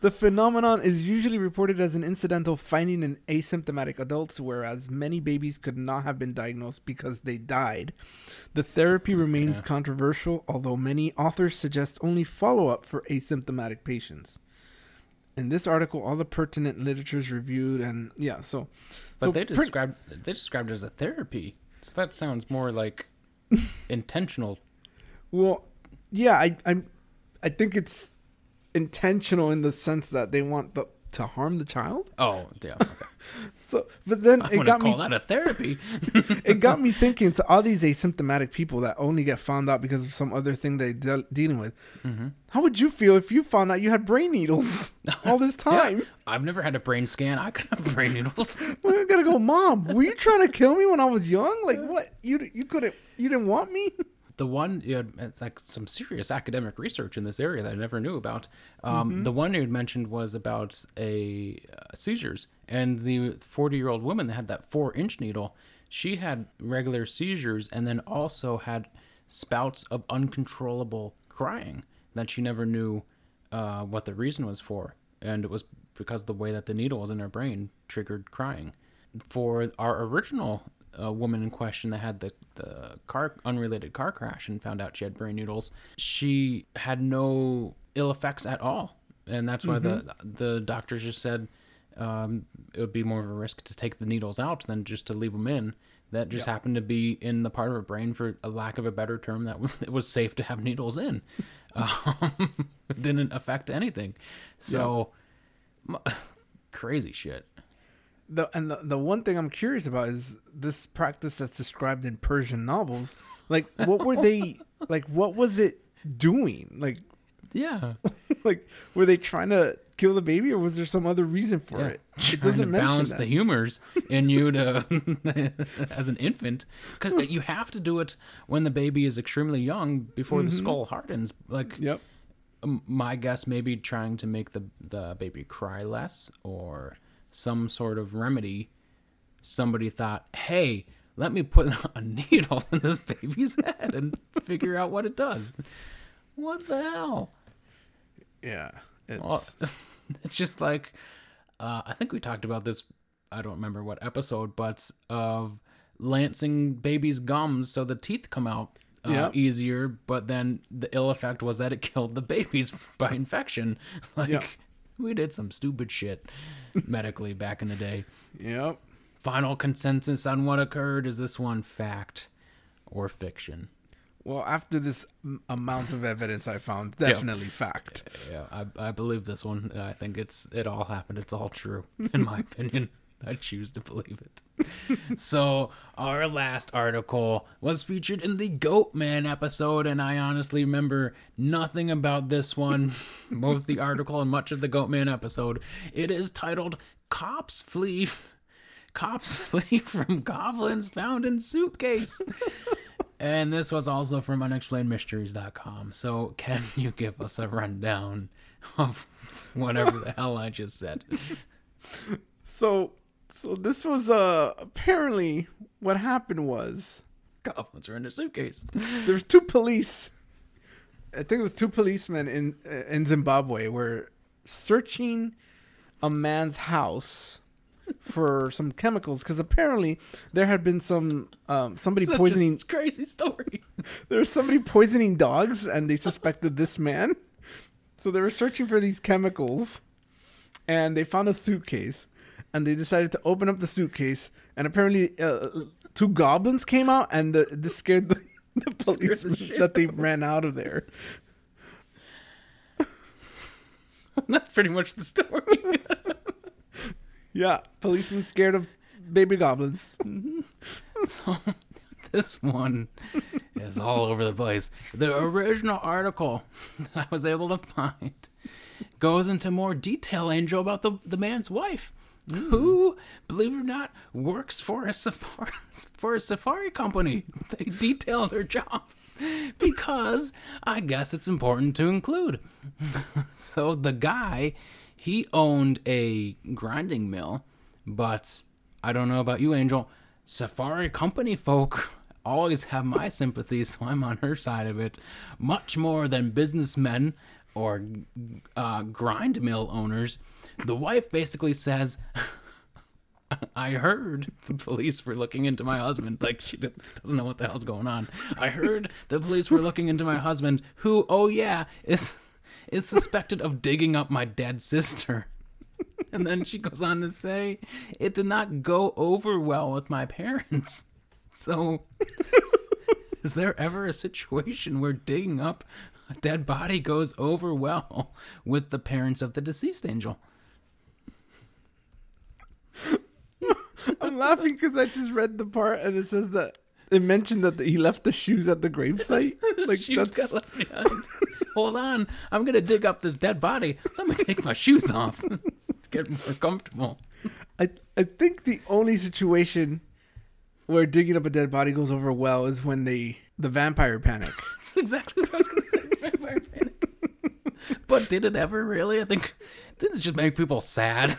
[0.00, 5.58] The phenomenon is usually reported as an incidental finding in asymptomatic adults, whereas many babies
[5.58, 7.92] could not have been diagnosed because they died.
[8.54, 9.64] The therapy oh, remains Yeah.
[9.64, 14.38] controversial, although many authors suggest only follow up for asymptomatic patients.
[15.36, 18.66] In this article, all the pertinent literature is reviewed, and yeah, so.
[19.20, 21.56] But so they described they described it as a therapy.
[21.82, 23.06] So that sounds more like
[23.88, 24.58] intentional.
[25.30, 25.64] Well,
[26.10, 26.82] yeah, I I
[27.42, 28.08] I think it's
[28.74, 32.10] intentional in the sense that they want the, to harm the child.
[32.18, 32.74] Oh, yeah.
[32.80, 32.90] Okay.
[33.60, 35.76] So, but then I it got call me that a therapy.
[36.42, 40.02] it got me thinking to all these asymptomatic people that only get found out because
[40.02, 41.74] of some other thing they're de- dealing with.
[42.02, 42.28] Mm-hmm.
[42.48, 44.94] How would you feel if you found out you had brain needles
[45.26, 45.98] all this time?
[45.98, 47.38] Yeah, I've never had a brain scan.
[47.38, 48.58] I could have brain needles.
[48.82, 49.84] We're gonna go, mom.
[49.84, 51.60] Were you trying to kill me when I was young?
[51.62, 52.08] Like what?
[52.22, 53.92] You you couldn't you didn't want me?
[54.38, 58.00] The one you had like some serious academic research in this area that I never
[58.00, 58.48] knew about.
[58.82, 64.28] Um, The one you had mentioned was about a uh, seizures, and the forty-year-old woman
[64.28, 65.54] that had that four-inch needle,
[65.88, 68.88] she had regular seizures, and then also had
[69.28, 71.82] spouts of uncontrollable crying
[72.14, 73.02] that she never knew
[73.52, 75.64] uh, what the reason was for, and it was
[75.94, 78.72] because the way that the needle was in her brain triggered crying.
[79.28, 80.62] For our original
[81.00, 84.96] uh, woman in question that had the, the car unrelated car crash and found out
[84.96, 90.14] she had brain noodles, she had no ill effects at all, and that's why the
[90.22, 91.48] the doctors just said
[91.96, 95.06] um, it would be more of a risk to take the needles out than just
[95.08, 95.74] to leave them in.
[96.10, 98.86] That just happened to be in the part of her brain, for a lack of
[98.86, 101.22] a better term, that it was safe to have needles in.
[101.74, 102.32] Um,
[103.00, 104.16] didn't affect anything.
[104.58, 105.10] So,
[105.88, 105.98] m-
[106.72, 107.46] crazy shit.
[108.28, 112.16] The and the, the one thing I'm curious about is this practice that's described in
[112.18, 113.14] Persian novels.
[113.48, 114.58] Like, what were they
[114.88, 115.06] like?
[115.06, 115.80] What was it
[116.16, 116.76] doing?
[116.78, 116.98] Like,
[117.52, 117.94] Yeah.
[118.44, 121.80] like were they trying to kill the baby, or was there some other reason for
[121.88, 122.00] it?
[122.16, 123.18] It Trying doesn't balance that.
[123.18, 124.84] the humors in you to
[125.90, 126.66] as an infant
[127.00, 128.14] because you have to do it
[128.46, 130.50] when the baby is extremely young before Mm-hmm.
[130.50, 132.00] the skull hardens like Yep.
[132.62, 136.96] my guess maybe trying to make the the baby cry less or
[137.30, 138.70] some sort of remedy
[139.42, 140.84] somebody thought hey
[141.16, 145.52] let me put a needle in this baby's head and figure out what it does
[146.36, 147.32] what the hell
[148.42, 148.70] Yeah.
[149.08, 149.42] It's well,
[150.24, 150.92] it's just like
[151.60, 152.84] uh, I think we talked about this.
[153.32, 155.58] I don't remember what episode, but of
[155.98, 159.30] lancing babies' gums so the teeth come out uh, Yeah.
[159.32, 159.88] easier.
[159.88, 163.76] But then the ill effect was that it killed the babies by infection.
[164.14, 164.46] Like Yeah.
[164.98, 166.26] We did some stupid shit
[166.86, 168.04] medically back in the day.
[168.38, 168.78] yep.
[169.22, 172.28] Final consensus on what occurred is this one fact
[172.86, 173.68] or fiction?
[174.24, 175.06] Well, after this
[175.48, 178.04] amount of evidence I found, definitely fact.
[178.30, 179.72] Yeah, I, I believe this one.
[179.74, 181.18] I think it's it all happened.
[181.18, 182.90] It's all true, in my opinion.
[183.26, 185.16] I choose to believe it.
[185.18, 191.14] so our last article was featured in the Goat Man episode, and I honestly remember
[191.36, 192.92] nothing about this one,
[193.30, 195.60] both the article and much of the Goat Man episode.
[195.92, 196.76] It is titled
[197.10, 198.08] "Cops Flee."
[198.94, 202.20] Cops flee from goblins found in suitcase.
[203.20, 205.92] And this was also from unexplainedmysteries.com.
[205.92, 208.28] So, can you give us a rundown
[208.76, 209.06] of
[209.54, 211.04] whatever the hell I just said?
[212.44, 212.92] So,
[213.40, 215.48] so this was uh apparently
[215.80, 217.04] what happened was
[217.42, 218.66] Goblins are in a suitcase.
[219.06, 220.10] there's two police.
[221.14, 222.56] I think it was two policemen in
[222.88, 224.10] in Zimbabwe were
[224.44, 225.34] searching
[226.02, 227.40] a man's house
[228.00, 229.98] for some chemicals because apparently
[230.32, 233.62] there had been some um, somebody Such a poisoning crazy story.
[234.08, 237.14] there was somebody poisoning dogs and they suspected this man
[237.96, 239.80] so they were searching for these chemicals
[240.66, 242.06] and they found a suitcase
[242.52, 245.48] and they decided to open up the suitcase and apparently uh,
[245.94, 248.20] two goblins came out and the, this scared the,
[248.56, 250.86] the policemen that they ran out of there.
[254.28, 255.42] That's pretty much the story.
[257.32, 258.66] yeah policemen scared of
[259.12, 259.96] baby goblins.
[261.06, 261.36] So,
[262.12, 262.88] this one
[263.56, 264.70] is all over the place.
[264.92, 266.42] The original article
[266.78, 268.14] that I was able to find
[268.98, 271.92] goes into more detail, Angel, about the, the man's wife,
[272.30, 277.24] who, believe it or not, works for a safari for a safari company.
[277.56, 278.82] They detailed her job
[279.58, 282.40] because I guess it's important to include.
[283.34, 284.54] so the guy,
[284.94, 287.44] he owned a grinding mill,
[287.86, 288.42] but
[288.82, 289.88] I don't know about you, Angel.
[290.24, 291.90] Safari company folk
[292.24, 294.98] always have my sympathy, so I'm on her side of it,
[295.38, 297.14] much more than businessmen
[297.54, 297.82] or
[298.56, 300.18] uh, grind mill owners.
[300.64, 301.98] The wife basically says,
[303.56, 306.18] I heard the police were looking into my husband.
[306.20, 308.08] Like, she doesn't know what the hell's going on.
[308.38, 312.16] I heard the police were looking into my husband, who, oh yeah, is,
[312.68, 315.26] is suspected of digging up my dead sister.
[316.10, 317.58] And then she goes on to say,
[318.00, 320.84] it did not go over well with my parents.
[321.30, 321.82] So,
[323.22, 325.62] is there ever a situation where digging up
[326.10, 328.12] a dead body goes over well
[328.44, 330.18] with the parents of the deceased angel?
[334.00, 336.58] i'm laughing because i just read the part and it says that
[336.90, 339.32] it mentioned that he left the shoes at the gravesite
[339.66, 340.88] like shoes that's got left behind.
[341.54, 343.78] Hold on, I'm gonna dig up this dead body.
[343.96, 345.40] Let me take my shoes off to
[345.90, 346.98] get more comfortable.
[347.58, 349.80] I I think the only situation
[350.66, 354.32] where digging up a dead body goes over well is when they the vampire panic.
[354.58, 355.80] That's exactly what I was gonna say.
[356.00, 356.84] Vampire panic.
[357.86, 359.00] But did it ever really?
[359.00, 359.34] I think
[359.78, 361.16] didn't it just make people sad?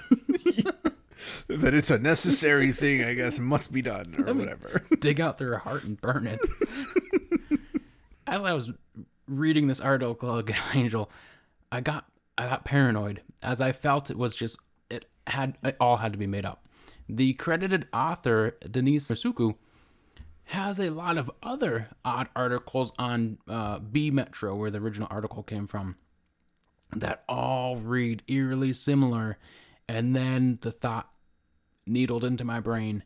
[1.49, 4.83] That it's a necessary thing, I guess, must be done or whatever.
[4.99, 6.39] dig out their heart and burn it.
[8.27, 8.71] As I was
[9.27, 11.11] reading this article again, Angel,
[11.71, 12.05] I got
[12.37, 16.19] I got paranoid as I felt it was just it had it all had to
[16.19, 16.63] be made up.
[17.07, 19.55] The credited author Denise Masuku
[20.45, 25.43] has a lot of other odd articles on uh, B Metro, where the original article
[25.43, 25.95] came from,
[26.95, 29.37] that all read eerily similar
[29.87, 31.09] And then the thought
[31.89, 33.03] needled into my brain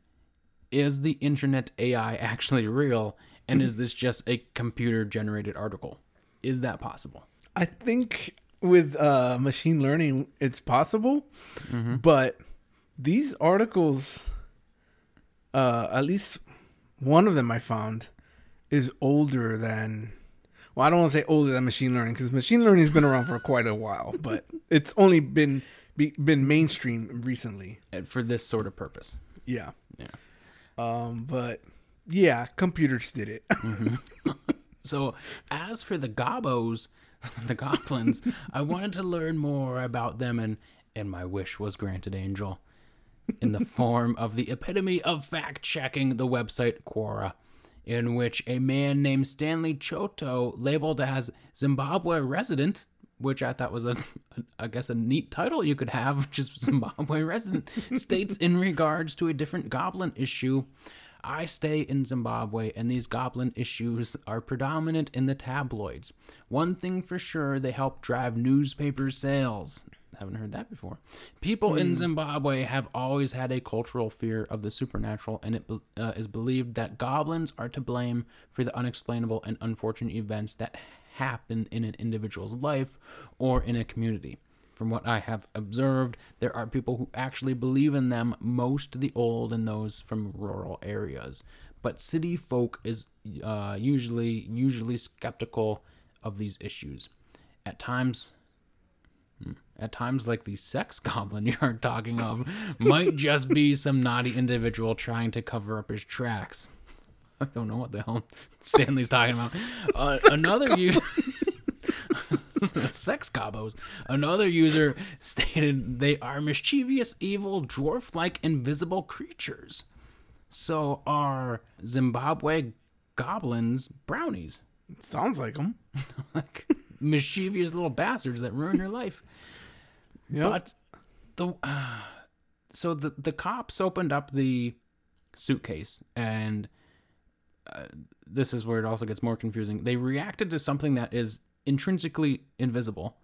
[0.71, 3.17] is the internet AI actually real?
[3.47, 5.99] And is this just a computer generated article?
[6.41, 7.27] Is that possible?
[7.55, 11.25] I think with uh, machine learning, it's possible,
[12.01, 12.37] but
[12.97, 14.29] these articles,
[15.53, 16.39] uh, at least
[16.99, 18.07] one of them I found,
[18.69, 20.13] is older than.
[20.73, 23.03] Well, I don't want to say older than machine learning because machine learning has been
[23.03, 25.61] around for quite a while, but it's only been
[25.95, 27.79] be, been mainstream recently.
[27.91, 29.17] And For this sort of purpose.
[29.45, 29.71] Yeah.
[29.97, 30.07] Yeah.
[30.77, 31.61] Um, but
[32.07, 33.43] yeah, computers did it.
[34.83, 35.15] So,
[35.49, 36.89] as for the gobos,
[37.47, 38.21] the goblins,
[38.51, 40.57] I wanted to learn more about them, and,
[40.95, 42.59] and my wish was granted, Angel,
[43.41, 47.33] in the form of the epitome of fact checking the website Quora,
[47.85, 52.85] in which a man named Stanley Choto, labeled as Zimbabwe resident,
[53.23, 53.95] which I thought was a,
[54.59, 59.27] I guess, a neat title you could have, just Zimbabwe resident, states in regards to
[59.27, 60.65] a different goblin issue.
[61.23, 66.11] I stay in Zimbabwe, and these goblin issues are predominant in the tabloids.
[66.49, 69.85] One thing for sure, they help drive newspaper sales.
[70.19, 70.99] Haven't heard that before.
[71.41, 75.63] People in Zimbabwe have always had a cultural fear of the supernatural, and it
[75.97, 80.75] uh, is believed that goblins are to blame for the unexplainable and unfortunate events that
[81.15, 82.97] happen in an individual's life
[83.37, 84.37] or in a community.
[84.73, 89.11] From what I have observed, there are people who actually believe in them, most the
[89.13, 91.43] old and those from rural areas.
[91.83, 93.07] But city folk is
[93.43, 95.83] uh, usually usually skeptical
[96.23, 97.09] of these issues.
[97.65, 98.33] At times,
[99.43, 102.47] hmm, at times like the sex goblin you're talking of
[102.79, 106.69] might just be some naughty individual trying to cover up his tracks.
[107.43, 108.23] I don't know what the hell
[108.59, 109.55] Stanley's talking about.
[109.95, 110.93] Uh, another you.
[112.91, 113.75] sex gobos.
[114.07, 119.83] Another user stated they are mischievous, evil, dwarf like invisible creatures.
[120.49, 122.71] So are Zimbabwe
[123.15, 124.61] goblins brownies.
[124.99, 125.75] Sounds like them.
[126.33, 126.65] Like
[126.99, 129.21] mischievous little bastards that ruin your life.
[130.29, 130.49] Yep.
[130.49, 130.73] But
[131.35, 131.53] the
[132.71, 134.75] so the the cops opened up the
[135.35, 136.67] suitcase and
[137.73, 137.85] uh,
[138.25, 139.83] this is where it also gets more confusing.
[139.83, 143.17] They reacted to something that is intrinsically invisible,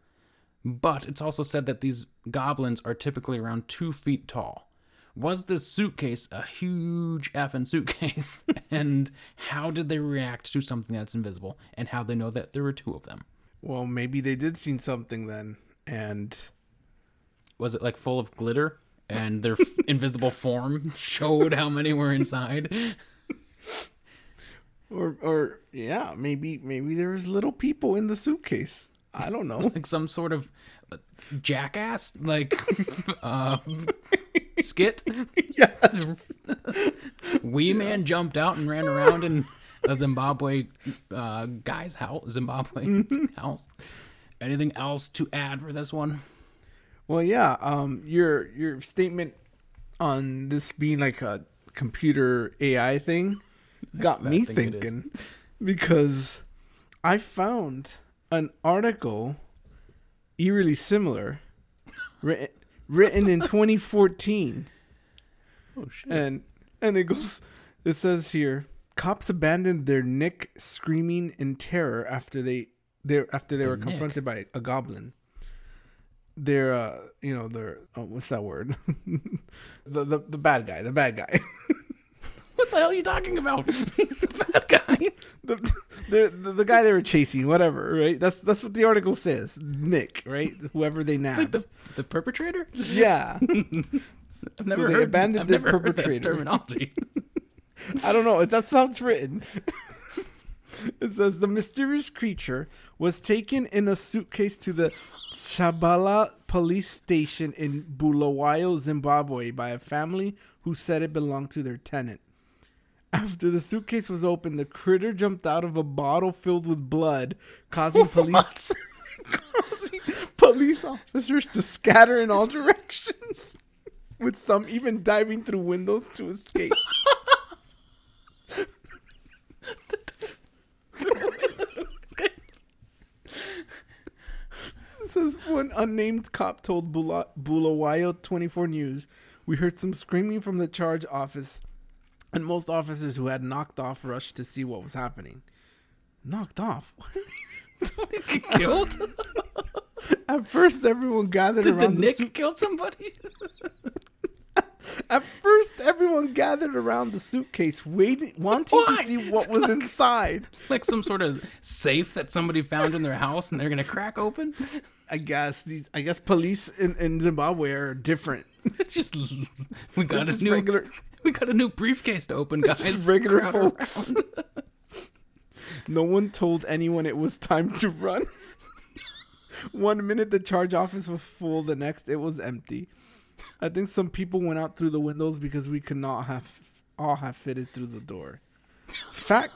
[0.65, 4.65] but it's also said that these goblins are typically around two feet tall.
[5.15, 8.45] Was this suitcase a huge effing suitcase?
[8.71, 11.57] and how did they react to something that's invisible?
[11.73, 13.25] And how they know that there were two of them?
[13.61, 16.39] Well, maybe they did see something then, and
[17.57, 18.77] Was it like full of glitter?
[19.09, 22.73] And their f- invisible form showed how many were inside.
[24.89, 28.89] or or yeah, maybe maybe there was little people in the suitcase.
[29.13, 29.57] I don't know.
[29.75, 30.49] like some sort of
[31.41, 32.59] jackass like
[33.23, 33.57] uh,
[34.59, 35.03] skit.
[35.57, 35.71] yeah,
[37.43, 39.45] Wee man jumped out and ran around in
[39.87, 40.67] a Zimbabwe
[41.13, 42.29] uh, guy's house.
[42.29, 43.03] Zimbabwe
[43.35, 43.67] house.
[44.41, 46.21] Anything else to add for this one?
[47.07, 47.57] Well, yeah.
[47.59, 49.33] Um, your your statement
[49.99, 53.41] on this being like a computer AI thing
[53.99, 54.81] got me think it is.
[54.81, 55.11] thinking
[55.63, 56.43] because
[57.03, 57.95] I found
[58.31, 59.35] an article
[60.37, 61.39] eerily similar
[62.21, 62.47] written
[62.87, 64.67] written in 2014
[65.77, 66.11] Oh shit!
[66.11, 66.43] and
[66.81, 67.41] and it goes
[67.85, 68.65] it says here
[68.95, 72.67] cops abandoned their nick screaming in terror after they
[73.03, 73.87] they after they were Nick?
[73.87, 75.13] confronted by a goblin
[76.35, 78.75] they're uh you know they're oh, what's that word
[79.85, 81.39] the, the the bad guy the bad guy
[82.69, 83.65] What the hell are you talking about?
[84.53, 84.97] Bad guy.
[85.43, 85.55] the,
[86.09, 89.53] the the the guy they were chasing whatever right that's that's what the article says
[89.57, 91.65] nick right whoever they nabbed Like the
[91.95, 92.67] the perpetrator?
[92.73, 93.39] yeah
[94.59, 95.03] I've never they heard.
[95.03, 96.31] abandoned I've the never heard that perpetrator.
[96.33, 96.93] terminology.
[98.03, 98.45] I don't know.
[98.45, 99.41] That's how it's written.
[101.01, 104.91] it says the mysterious creature was taken in a suitcase to the
[105.33, 111.77] Chabala police station in Bulawayo, Zimbabwe, by a family who said it belonged to their
[111.77, 112.21] tenant.
[113.11, 117.35] After the suitcase was opened, the critter jumped out of a bottle filled with blood,
[117.71, 118.73] causing police
[119.31, 119.99] causing
[120.37, 123.53] police officers to scatter in all directions,
[124.19, 126.73] with some even diving through windows to escape.
[135.01, 139.07] This is one unnamed cop told Bula- Bulawayo 24 News,
[139.45, 141.61] "We heard some screaming from the charge office,
[142.33, 145.41] and most officers who had knocked off rushed to see what was happening."
[146.23, 146.93] Knocked off.
[147.81, 148.95] Somebody get killed?
[150.27, 153.13] At first, everyone gathered Did the around the, Nick suit- kill somebody?
[155.09, 158.97] At first, everyone gathered around the suitcase, waiting, wanting Why?
[159.01, 160.45] to see what was inside.
[160.67, 164.17] like some sort of safe that somebody found in their house and they're gonna crack
[164.17, 164.53] open.
[165.09, 165.89] I guess these.
[165.93, 168.45] I guess police in, in Zimbabwe are different.
[168.79, 169.15] It's just
[169.95, 170.85] we got a new regular,
[171.29, 172.81] we got a new briefcase to open, guys.
[172.81, 174.13] just regular Crowd folks.
[175.87, 178.25] No one told anyone it was time to run.
[179.71, 182.87] One minute the charge office was full, the next it was empty.
[183.59, 186.61] I think some people went out through the windows because we could not have
[186.97, 188.41] all have fitted through the door.
[189.11, 189.51] Fat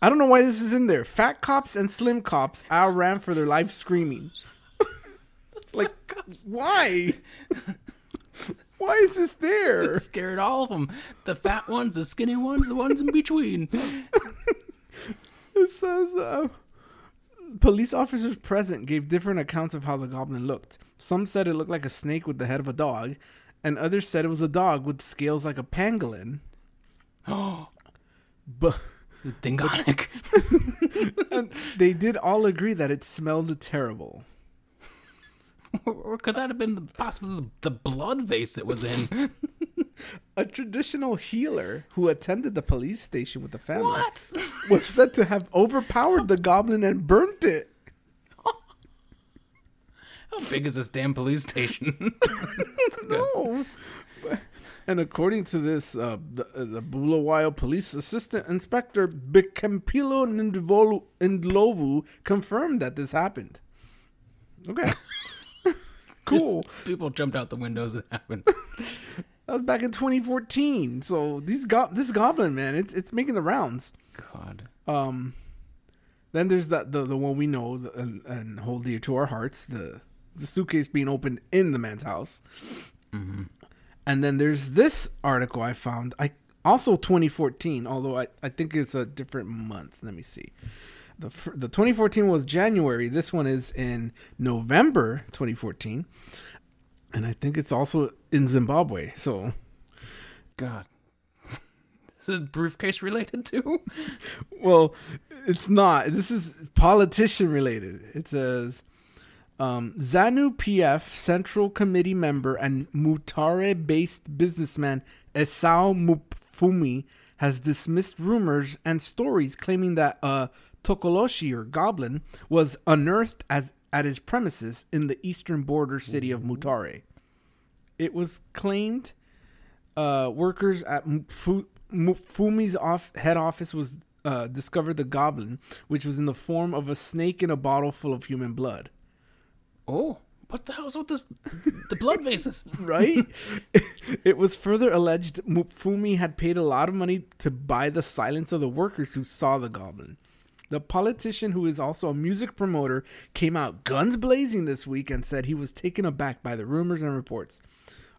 [0.00, 1.04] I don't know why this is in there.
[1.04, 4.30] Fat cops and slim cops outran for their life screaming.
[5.72, 5.92] like
[6.44, 7.12] why?
[8.78, 9.94] Why is this there?
[9.94, 10.88] It scared all of them.
[11.24, 13.68] The fat ones, the skinny ones, the ones in between.
[15.56, 16.48] It says uh,
[17.60, 20.78] police officers present gave different accounts of how the goblin looked.
[20.98, 23.16] Some said it looked like a snake with the head of a dog,
[23.64, 26.40] and others said it was a dog with scales like a pangolin.
[27.26, 27.68] Oh,
[28.60, 28.78] But
[29.42, 30.08] Dingonic.
[31.32, 34.22] and they did all agree that it smelled terrible.
[35.84, 39.30] Or, or could that have been possibly the, the blood vase it was in?
[40.36, 44.30] A traditional healer who attended the police station with the family what?
[44.70, 47.70] was said to have overpowered the goblin and burnt it.
[50.30, 52.14] How big is this damn police station?
[53.08, 53.64] No.
[54.86, 60.26] And according to this, uh, the, uh, the Bulawayo Police Assistant Inspector Bikampilo
[61.18, 63.60] Ndlovu confirmed that this happened.
[64.68, 64.90] Okay.
[66.26, 66.64] Cool.
[66.84, 67.94] People jumped out the windows.
[67.94, 68.44] It happened.
[69.46, 71.02] That was back in 2014.
[71.02, 73.92] So these go- this goblin man, it's it's making the rounds.
[74.32, 74.68] God.
[74.86, 75.34] Um,
[76.32, 79.26] then there's that the the one we know the, and, and hold dear to our
[79.26, 80.00] hearts the
[80.34, 82.42] the suitcase being opened in the man's house.
[84.08, 86.14] And then there's this article I found.
[86.18, 86.32] I
[86.64, 90.00] also 2014, although I, I think it's a different month.
[90.02, 90.50] Let me see.
[91.18, 93.08] The the 2014 was January.
[93.08, 96.04] This one is in November 2014,
[97.12, 99.12] and I think it's also in Zimbabwe.
[99.16, 99.52] So
[100.56, 100.86] God.
[102.20, 103.80] Is it briefcase related too?
[104.60, 104.94] Well,
[105.46, 106.06] it's not.
[106.06, 108.02] This is politician related.
[108.14, 108.82] It says
[109.60, 115.02] um, ZANU PF Central Committee member and Mutare based businessman
[115.36, 117.04] Esau Mupfumi
[117.36, 120.48] has dismissed rumors and stories claiming that a
[120.86, 126.42] Tokoloshi or goblin was unearthed as, at his premises in the eastern border city of
[126.42, 127.02] Mutare.
[127.98, 129.12] It was claimed
[129.96, 135.58] uh, workers at Mufu- Mupfumi's off- head office was uh, discovered the goblin,
[135.88, 138.90] which was in the form of a snake in a bottle full of human blood.
[139.88, 140.18] Oh,
[140.48, 141.22] what the hell's with this?
[141.90, 142.62] The blood vases.
[142.80, 143.26] Right?
[144.24, 148.52] it was further alleged Mupfumi had paid a lot of money to buy the silence
[148.52, 150.16] of the workers who saw the goblin.
[150.68, 153.04] The politician, who is also a music promoter,
[153.34, 157.02] came out guns blazing this week and said he was taken aback by the rumors
[157.02, 157.62] and reports.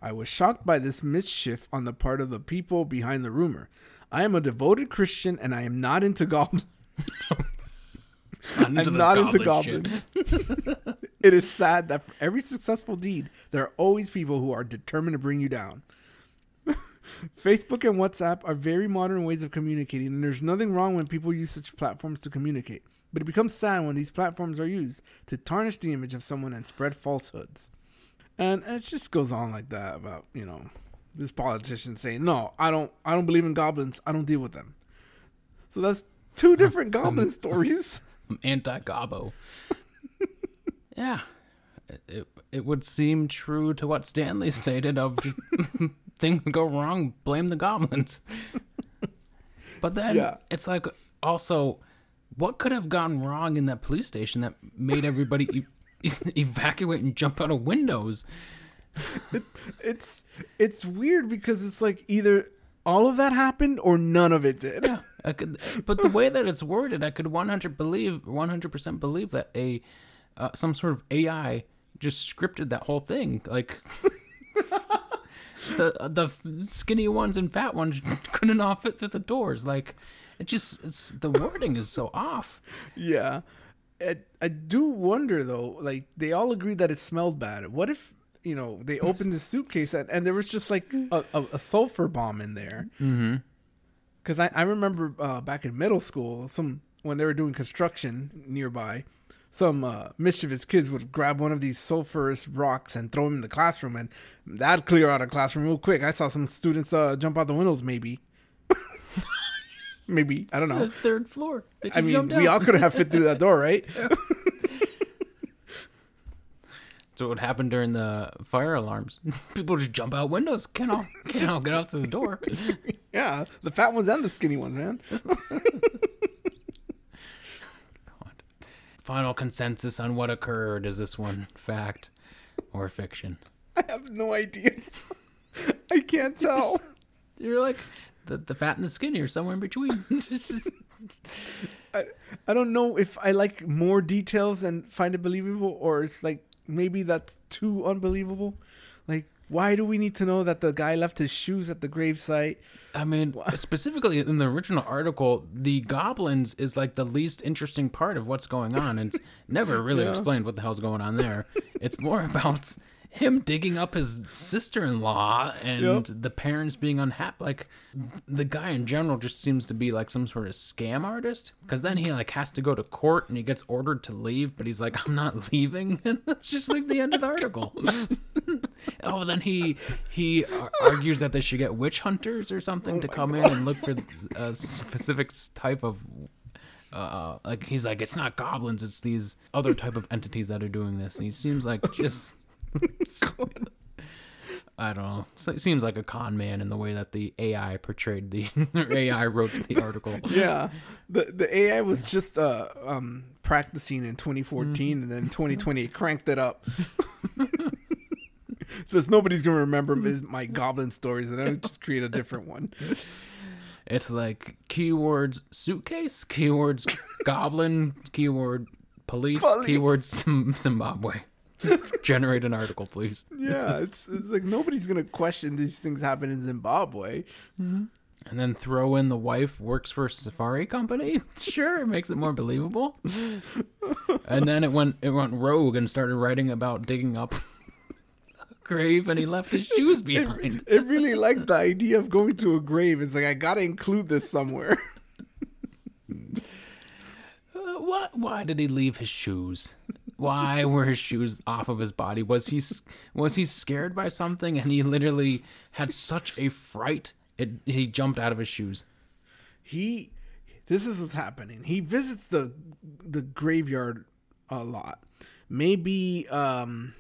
[0.02, 3.70] I was shocked by this mischief on the part of the people behind the rumor.
[4.12, 6.66] I am a devoted Christian and I am not into goblins.
[8.60, 10.06] Into I'm not into goblin shit.
[10.16, 10.88] goblins.
[11.22, 15.16] it is sad that for every successful deed, there are always people who are determined
[15.16, 15.82] to bring you down.
[17.39, 21.34] Facebook and WhatsApp are very modern ways of communicating, and there's nothing wrong when people
[21.34, 22.84] use such platforms to communicate.
[23.14, 26.53] But it becomes sad when these platforms are used to tarnish the image of someone
[26.53, 27.72] and spread falsehoods.
[28.38, 30.70] And it just goes on like that about, you know,
[31.16, 33.99] this politician saying, "No, I don't I don't believe in goblins.
[34.05, 34.76] I don't deal with them."
[35.72, 36.03] So that's
[36.36, 38.01] two different goblin stories.
[38.30, 39.32] I'm anti-Gobbo.
[40.97, 41.22] yeah,
[41.88, 45.18] it, it it would seem true to what Stanley stated of
[46.18, 48.22] things go wrong, blame the goblins.
[49.82, 50.38] but then Yeah.
[50.49, 50.86] it's like
[51.24, 51.80] also,
[52.36, 55.47] what could have gone wrong in that police station that made everybody
[56.03, 58.26] e- evacuate and jump out of windows?
[59.84, 60.26] it's
[60.57, 62.49] it's weird because it's like either
[62.86, 64.84] all of that happened or none of it did.
[64.86, 69.30] Yeah, I could, but the way that it's worded, I could 100 believe 100% believe
[69.32, 69.82] that a
[70.36, 71.63] uh, some sort of AI
[71.99, 73.41] just scripted that whole thing.
[73.45, 73.82] Like
[75.76, 78.01] the the skinny ones and fat ones
[78.32, 79.65] couldn't all fit through the doors.
[79.65, 79.95] Like
[80.39, 82.61] it just it's the wording is so off.
[82.95, 83.41] Yeah.
[83.99, 87.68] I, I do wonder though, like they all agreed that it smelled bad.
[87.74, 88.13] What if,
[88.43, 91.59] you know, they opened the suitcase and, and there was just like a, a, a
[91.59, 92.88] sulfur bomb in there?
[93.01, 93.38] Mm-hmm.
[94.24, 98.43] Because I, I remember uh, back in middle school, some when they were doing construction
[98.45, 99.05] nearby,
[99.58, 103.41] some uh, mischievous kids would grab one of these sulfurous rocks and throw them in
[103.41, 104.10] the classroom, and
[104.45, 106.03] that'd clear out a classroom real quick.
[106.03, 108.20] I saw some students uh, jump out the windows, maybe.
[110.08, 110.80] maybe I don't know.
[110.80, 110.91] The know.
[111.01, 111.64] third floor.
[111.93, 113.84] I mean, we all could have fit through that door, right?
[117.18, 119.22] So what happened during the fire alarms?
[119.55, 120.68] People just jump out windows.
[120.68, 122.39] Can't all, can't all get out through the door.
[123.12, 125.01] yeah, the fat ones and the skinny ones, man.
[129.08, 130.86] Final consensus on what occurred.
[130.86, 132.10] Is this one fact
[132.74, 133.38] or fiction?
[133.78, 134.72] I have no idea.
[135.91, 136.82] I can't tell.
[137.39, 137.78] You're like
[138.26, 140.03] the, the fat and the skinny are somewhere in between.
[141.93, 142.03] I,
[142.49, 146.43] I don't know if I like more details and find it believable, or it's like
[146.68, 148.55] maybe that's too unbelievable.
[149.50, 152.58] Why do we need to know that the guy left his shoes at the gravesite?
[152.93, 158.18] I mean, specifically in the original article, the goblins is like the least interesting part
[158.18, 159.00] of what's going on.
[159.00, 160.10] And it's never really Yeah.
[160.10, 161.45] explained what the hell's going on there.
[161.80, 162.76] It's more about
[163.10, 166.22] him digging up his sister-in-law and Yep.
[166.22, 167.43] the parents being unhappy.
[167.43, 167.68] Like
[168.28, 171.53] the guy in general just seems to be like some sort of scam artist.
[171.64, 174.55] Because then he like has to go to court and he gets ordered to leave,
[174.55, 175.99] but he's like, I'm not leaving.
[176.05, 177.74] And that's just like the end of the article.
[179.03, 179.78] oh, then he
[180.10, 183.66] he ar- argues that they should get witch hunters or something to come in and
[183.66, 183.95] look for
[184.36, 185.97] a specific type of.
[186.93, 190.70] Uh, like he's like it's not goblins, it's these other type of entities that are
[190.70, 192.36] doing this, and he seems like just.
[194.80, 195.26] I don't know.
[195.53, 199.26] It seems like a con man in the way that the AI portrayed the AI
[199.26, 200.20] wrote the article.
[200.30, 200.70] Yeah,
[201.09, 206.38] the the AI was just uh um practicing in 2014, and then 2020 cranked it
[206.38, 206.63] up.
[208.88, 212.72] Says nobody's gonna remember my- goblin stories, and I just create a different one.
[213.88, 218.68] It's like keywords suitcase, keywords goblin, keyword
[219.07, 219.65] police, Police.
[219.65, 221.22] keyword Zim- Zimbabwe.
[222.03, 223.26] Generate an article, please.
[223.36, 227.24] Yeah, it's it's like nobody's gonna question these things happen in Zimbabwe.
[227.60, 231.22] And then throw in the wife works for a safari company.
[231.38, 232.99] Sure, it makes it more believable.
[234.26, 239.08] and then it went it went rogue and started writing about digging up a grave,
[239.08, 240.64] and he left his shoes behind.
[240.68, 243.01] It really liked the idea of going to a grave.
[243.01, 244.78] It's like I gotta include this somewhere.
[247.55, 248.18] Uh, what?
[248.18, 249.74] Why did he leave his shoes?
[250.18, 252.22] Why were his shoes off of his body?
[252.24, 252.61] Was he
[253.13, 255.43] was he scared by something and he literally
[255.74, 257.13] had such a fright?
[257.38, 258.86] It, he jumped out of his shoes.
[259.63, 260.09] he
[260.65, 262.51] this is what's happening he visits the
[262.84, 264.05] the graveyard
[264.49, 265.03] a lot
[265.49, 266.93] maybe um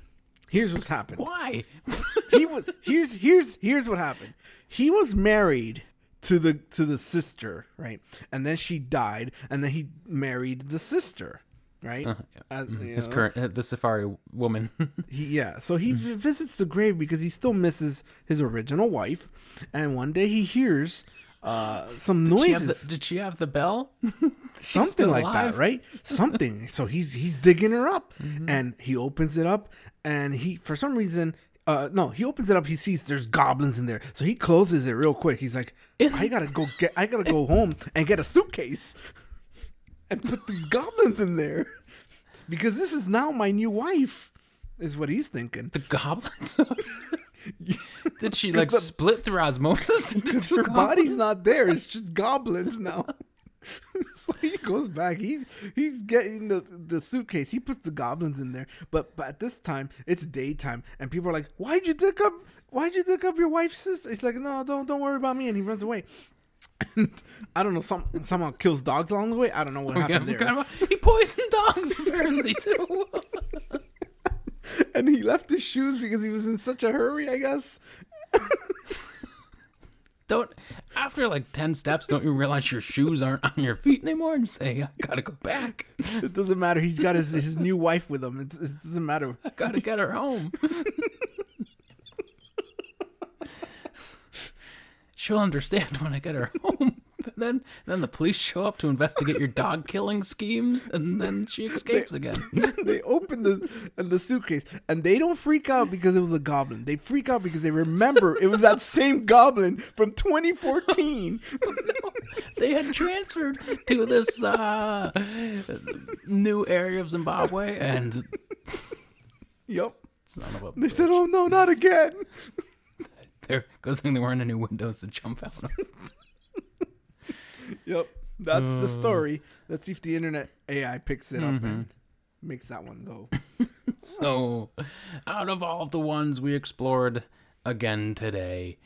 [0.49, 1.63] here's what's happened Why?
[2.31, 4.33] he was here's here's here's what happened
[4.67, 5.83] he was married
[6.21, 7.99] to the to the sister right
[8.31, 11.41] and then she died and then he married the sister
[11.87, 12.07] right
[12.51, 13.13] As- you His know?
[13.15, 14.69] current uh, the safari woman.
[15.09, 19.29] He, yeah, so he v- visits the grave because he still misses his original wife,
[19.73, 21.03] and one day he hears
[21.43, 23.91] uh, some Did she, noises, the, did she have the bell?
[24.61, 25.53] something like alive?
[25.53, 25.81] that, right?
[26.03, 26.67] Something.
[26.67, 28.49] so he's he's digging her up, Mm-hmm.
[28.49, 29.69] and he opens it up,
[30.03, 31.35] and he for some reason.
[31.65, 32.65] Uh, no, he opens it up.
[32.65, 35.37] He sees there's goblins in there, so he closes it real quick.
[35.41, 38.95] He's like, "I gotta go get, I gotta go home and get a suitcase,
[40.09, 41.67] and put these goblins in there,
[42.49, 44.31] because this is now my new wife."
[44.79, 45.69] Is what he's thinking.
[45.73, 46.59] The goblins?
[48.19, 50.13] Did she like the- split through osmosis?
[50.15, 51.67] into Because two her body's not there.
[51.67, 53.05] It's just goblins now.
[54.15, 55.17] so he goes back.
[55.17, 55.45] He's
[55.75, 57.49] he's getting the the suitcase.
[57.49, 58.67] He puts the goblins in there.
[58.91, 62.33] But but at this time it's daytime, and people are like, "Why'd you dig up?
[62.69, 65.47] Why'd you dig up your wife's sister?" He's like, "No, don't don't worry about me."
[65.47, 66.03] And he runs away.
[66.95, 67.11] And
[67.55, 67.79] I don't know.
[67.79, 69.51] Some somehow kills dogs along the way.
[69.51, 70.53] I don't know what oh, Yeah, I happened forgot there.
[70.53, 73.05] about- he poisoned dogs apparently too.
[74.93, 77.29] And he left his shoes because he was in such a hurry.
[77.29, 77.79] I guess.
[80.27, 80.51] don't
[80.95, 84.49] after like 10 steps don't you realize your shoes aren't on your feet anymore and
[84.49, 86.81] say i gotta go back It doesn't matter.
[86.81, 88.41] He's got his his new wife with him.
[88.41, 89.37] It, it doesn't matter.
[89.45, 90.51] i gotta get her home
[95.27, 98.87] she'll understand when i get her home but then then the police show up to
[98.87, 102.37] investigate your dog killing schemes and then she escapes again
[102.85, 106.39] they open the and the suitcase and they don't freak out because it was a
[106.39, 106.85] goblin.
[106.85, 111.39] They freak out because they remember it was that same goblin from 2014.
[112.57, 115.11] they had transferred to this uh
[116.25, 118.23] new area of zimbabwe and
[119.67, 119.93] yep.
[120.25, 122.13] son of a They said, "Oh no, not again."
[123.47, 125.71] They're, good thing there weren't any windows to jump out of.
[127.85, 128.07] Yep.
[128.39, 128.87] That's the uh.
[128.87, 129.41] story.
[129.67, 131.65] Let's see if the internet AI picks it up mm-hmm.
[131.65, 131.85] and
[132.41, 133.29] makes that one go.
[134.03, 134.69] So,
[135.25, 137.23] out of all the ones we explored
[137.65, 138.77] again today,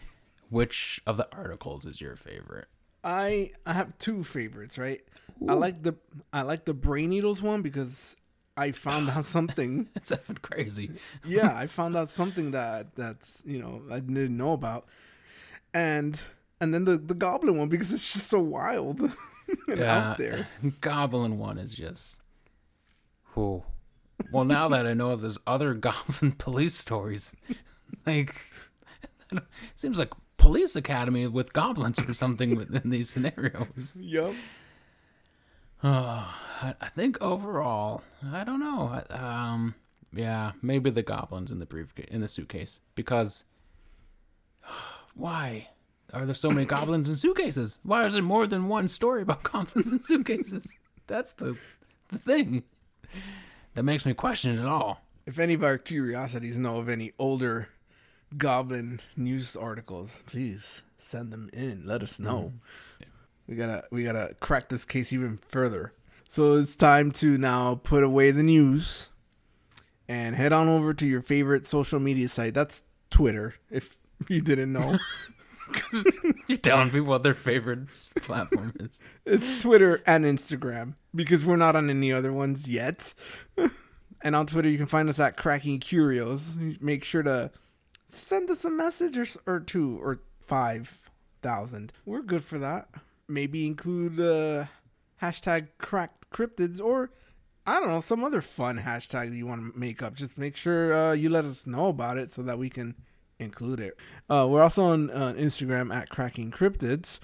[0.50, 2.68] which of the articles is your favorite?
[3.04, 5.02] I I have two favorites, right?
[5.48, 5.96] I like the
[6.32, 8.16] I like the brain needles one because
[8.58, 9.90] I found out something.
[9.96, 10.92] It's effing crazy.
[11.26, 14.88] yeah, I found out something that that's you know I didn't know about,
[15.74, 16.20] and
[16.60, 19.02] and then the the goblin one because it's just so wild
[19.68, 20.48] and Yeah, out there.
[20.82, 22.22] Goblin one is just.
[23.34, 23.64] Whoa.
[24.32, 27.34] Well, now that I know there's other Goblin police stories,
[28.06, 28.36] like,
[29.32, 29.42] it
[29.74, 33.96] seems like Police Academy with goblins or something within these scenarios.
[34.00, 34.34] Yup.
[35.84, 39.02] Oh, I, I think overall, I don't know.
[39.10, 39.74] Um,
[40.14, 43.46] yeah, maybe the goblins in the briefcase in the suitcase because
[45.16, 45.70] why
[46.14, 47.80] are there so many goblins in suitcases?
[47.84, 50.78] Why is there more than one story about goblins in suitcases?
[51.08, 51.58] That's the
[52.10, 52.64] the thing
[53.74, 55.02] that makes me question it all.
[55.26, 57.70] If any of our curiosities know of any older
[58.38, 61.84] goblin news articles, please send them in.
[61.86, 62.54] Let us know.
[63.52, 65.92] We gotta we gotta crack this case even further.
[66.30, 69.10] So it's time to now put away the news
[70.08, 72.54] and head on over to your favorite social media site.
[72.54, 73.98] That's Twitter, if
[74.30, 74.98] you didn't know.
[76.48, 77.90] You're telling people what their favorite
[78.22, 79.02] platform is.
[79.26, 83.14] it's Twitter and Instagram because we're not on any other ones yet.
[84.22, 86.56] and on Twitter, you can find us at Cracking Curios.
[86.80, 87.52] Make sure to
[88.08, 90.98] send us a message or, or two or five
[91.42, 91.92] thousand.
[92.06, 92.88] We're good for that.
[93.32, 94.66] Maybe include uh,
[95.22, 97.12] hashtag cracked cryptids or
[97.66, 100.16] I don't know some other fun hashtag you want to make up.
[100.16, 102.96] Just make sure uh, you let us know about it so that we can
[103.40, 103.98] include it.
[104.30, 107.20] Uh, we're also on uh, Instagram at Cracking Cryptids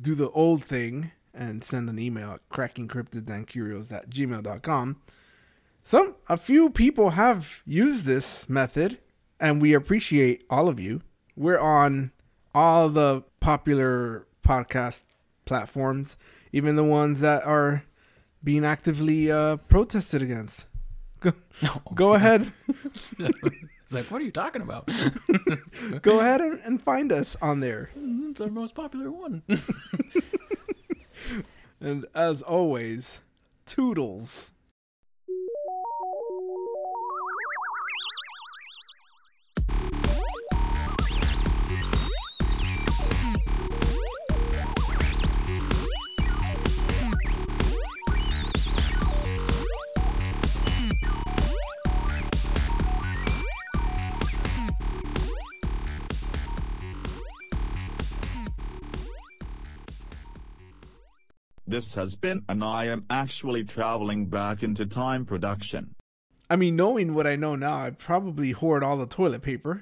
[0.00, 4.96] do the old thing and send an email at crackingcryptidsandcurios at gmail.com.
[5.84, 8.98] Some a few people have used this method
[9.40, 11.02] and we appreciate all of you.
[11.36, 12.12] We're on
[12.54, 15.04] all the popular podcast
[15.44, 16.16] platforms,
[16.52, 17.84] even the ones that are
[18.44, 20.66] being actively uh, protested against.
[21.20, 21.32] Go,
[21.94, 22.52] go ahead,
[23.92, 24.88] It's like, what are you talking about?
[26.02, 27.90] go ahead and, and find us on there.
[27.94, 29.42] it's our most popular one.
[31.82, 33.22] And as always,
[33.66, 34.52] toodles.
[61.72, 65.94] This has been an I am actually traveling back into time production.
[66.50, 69.80] I mean, knowing what I know now, I'd probably hoard all the toilet paper.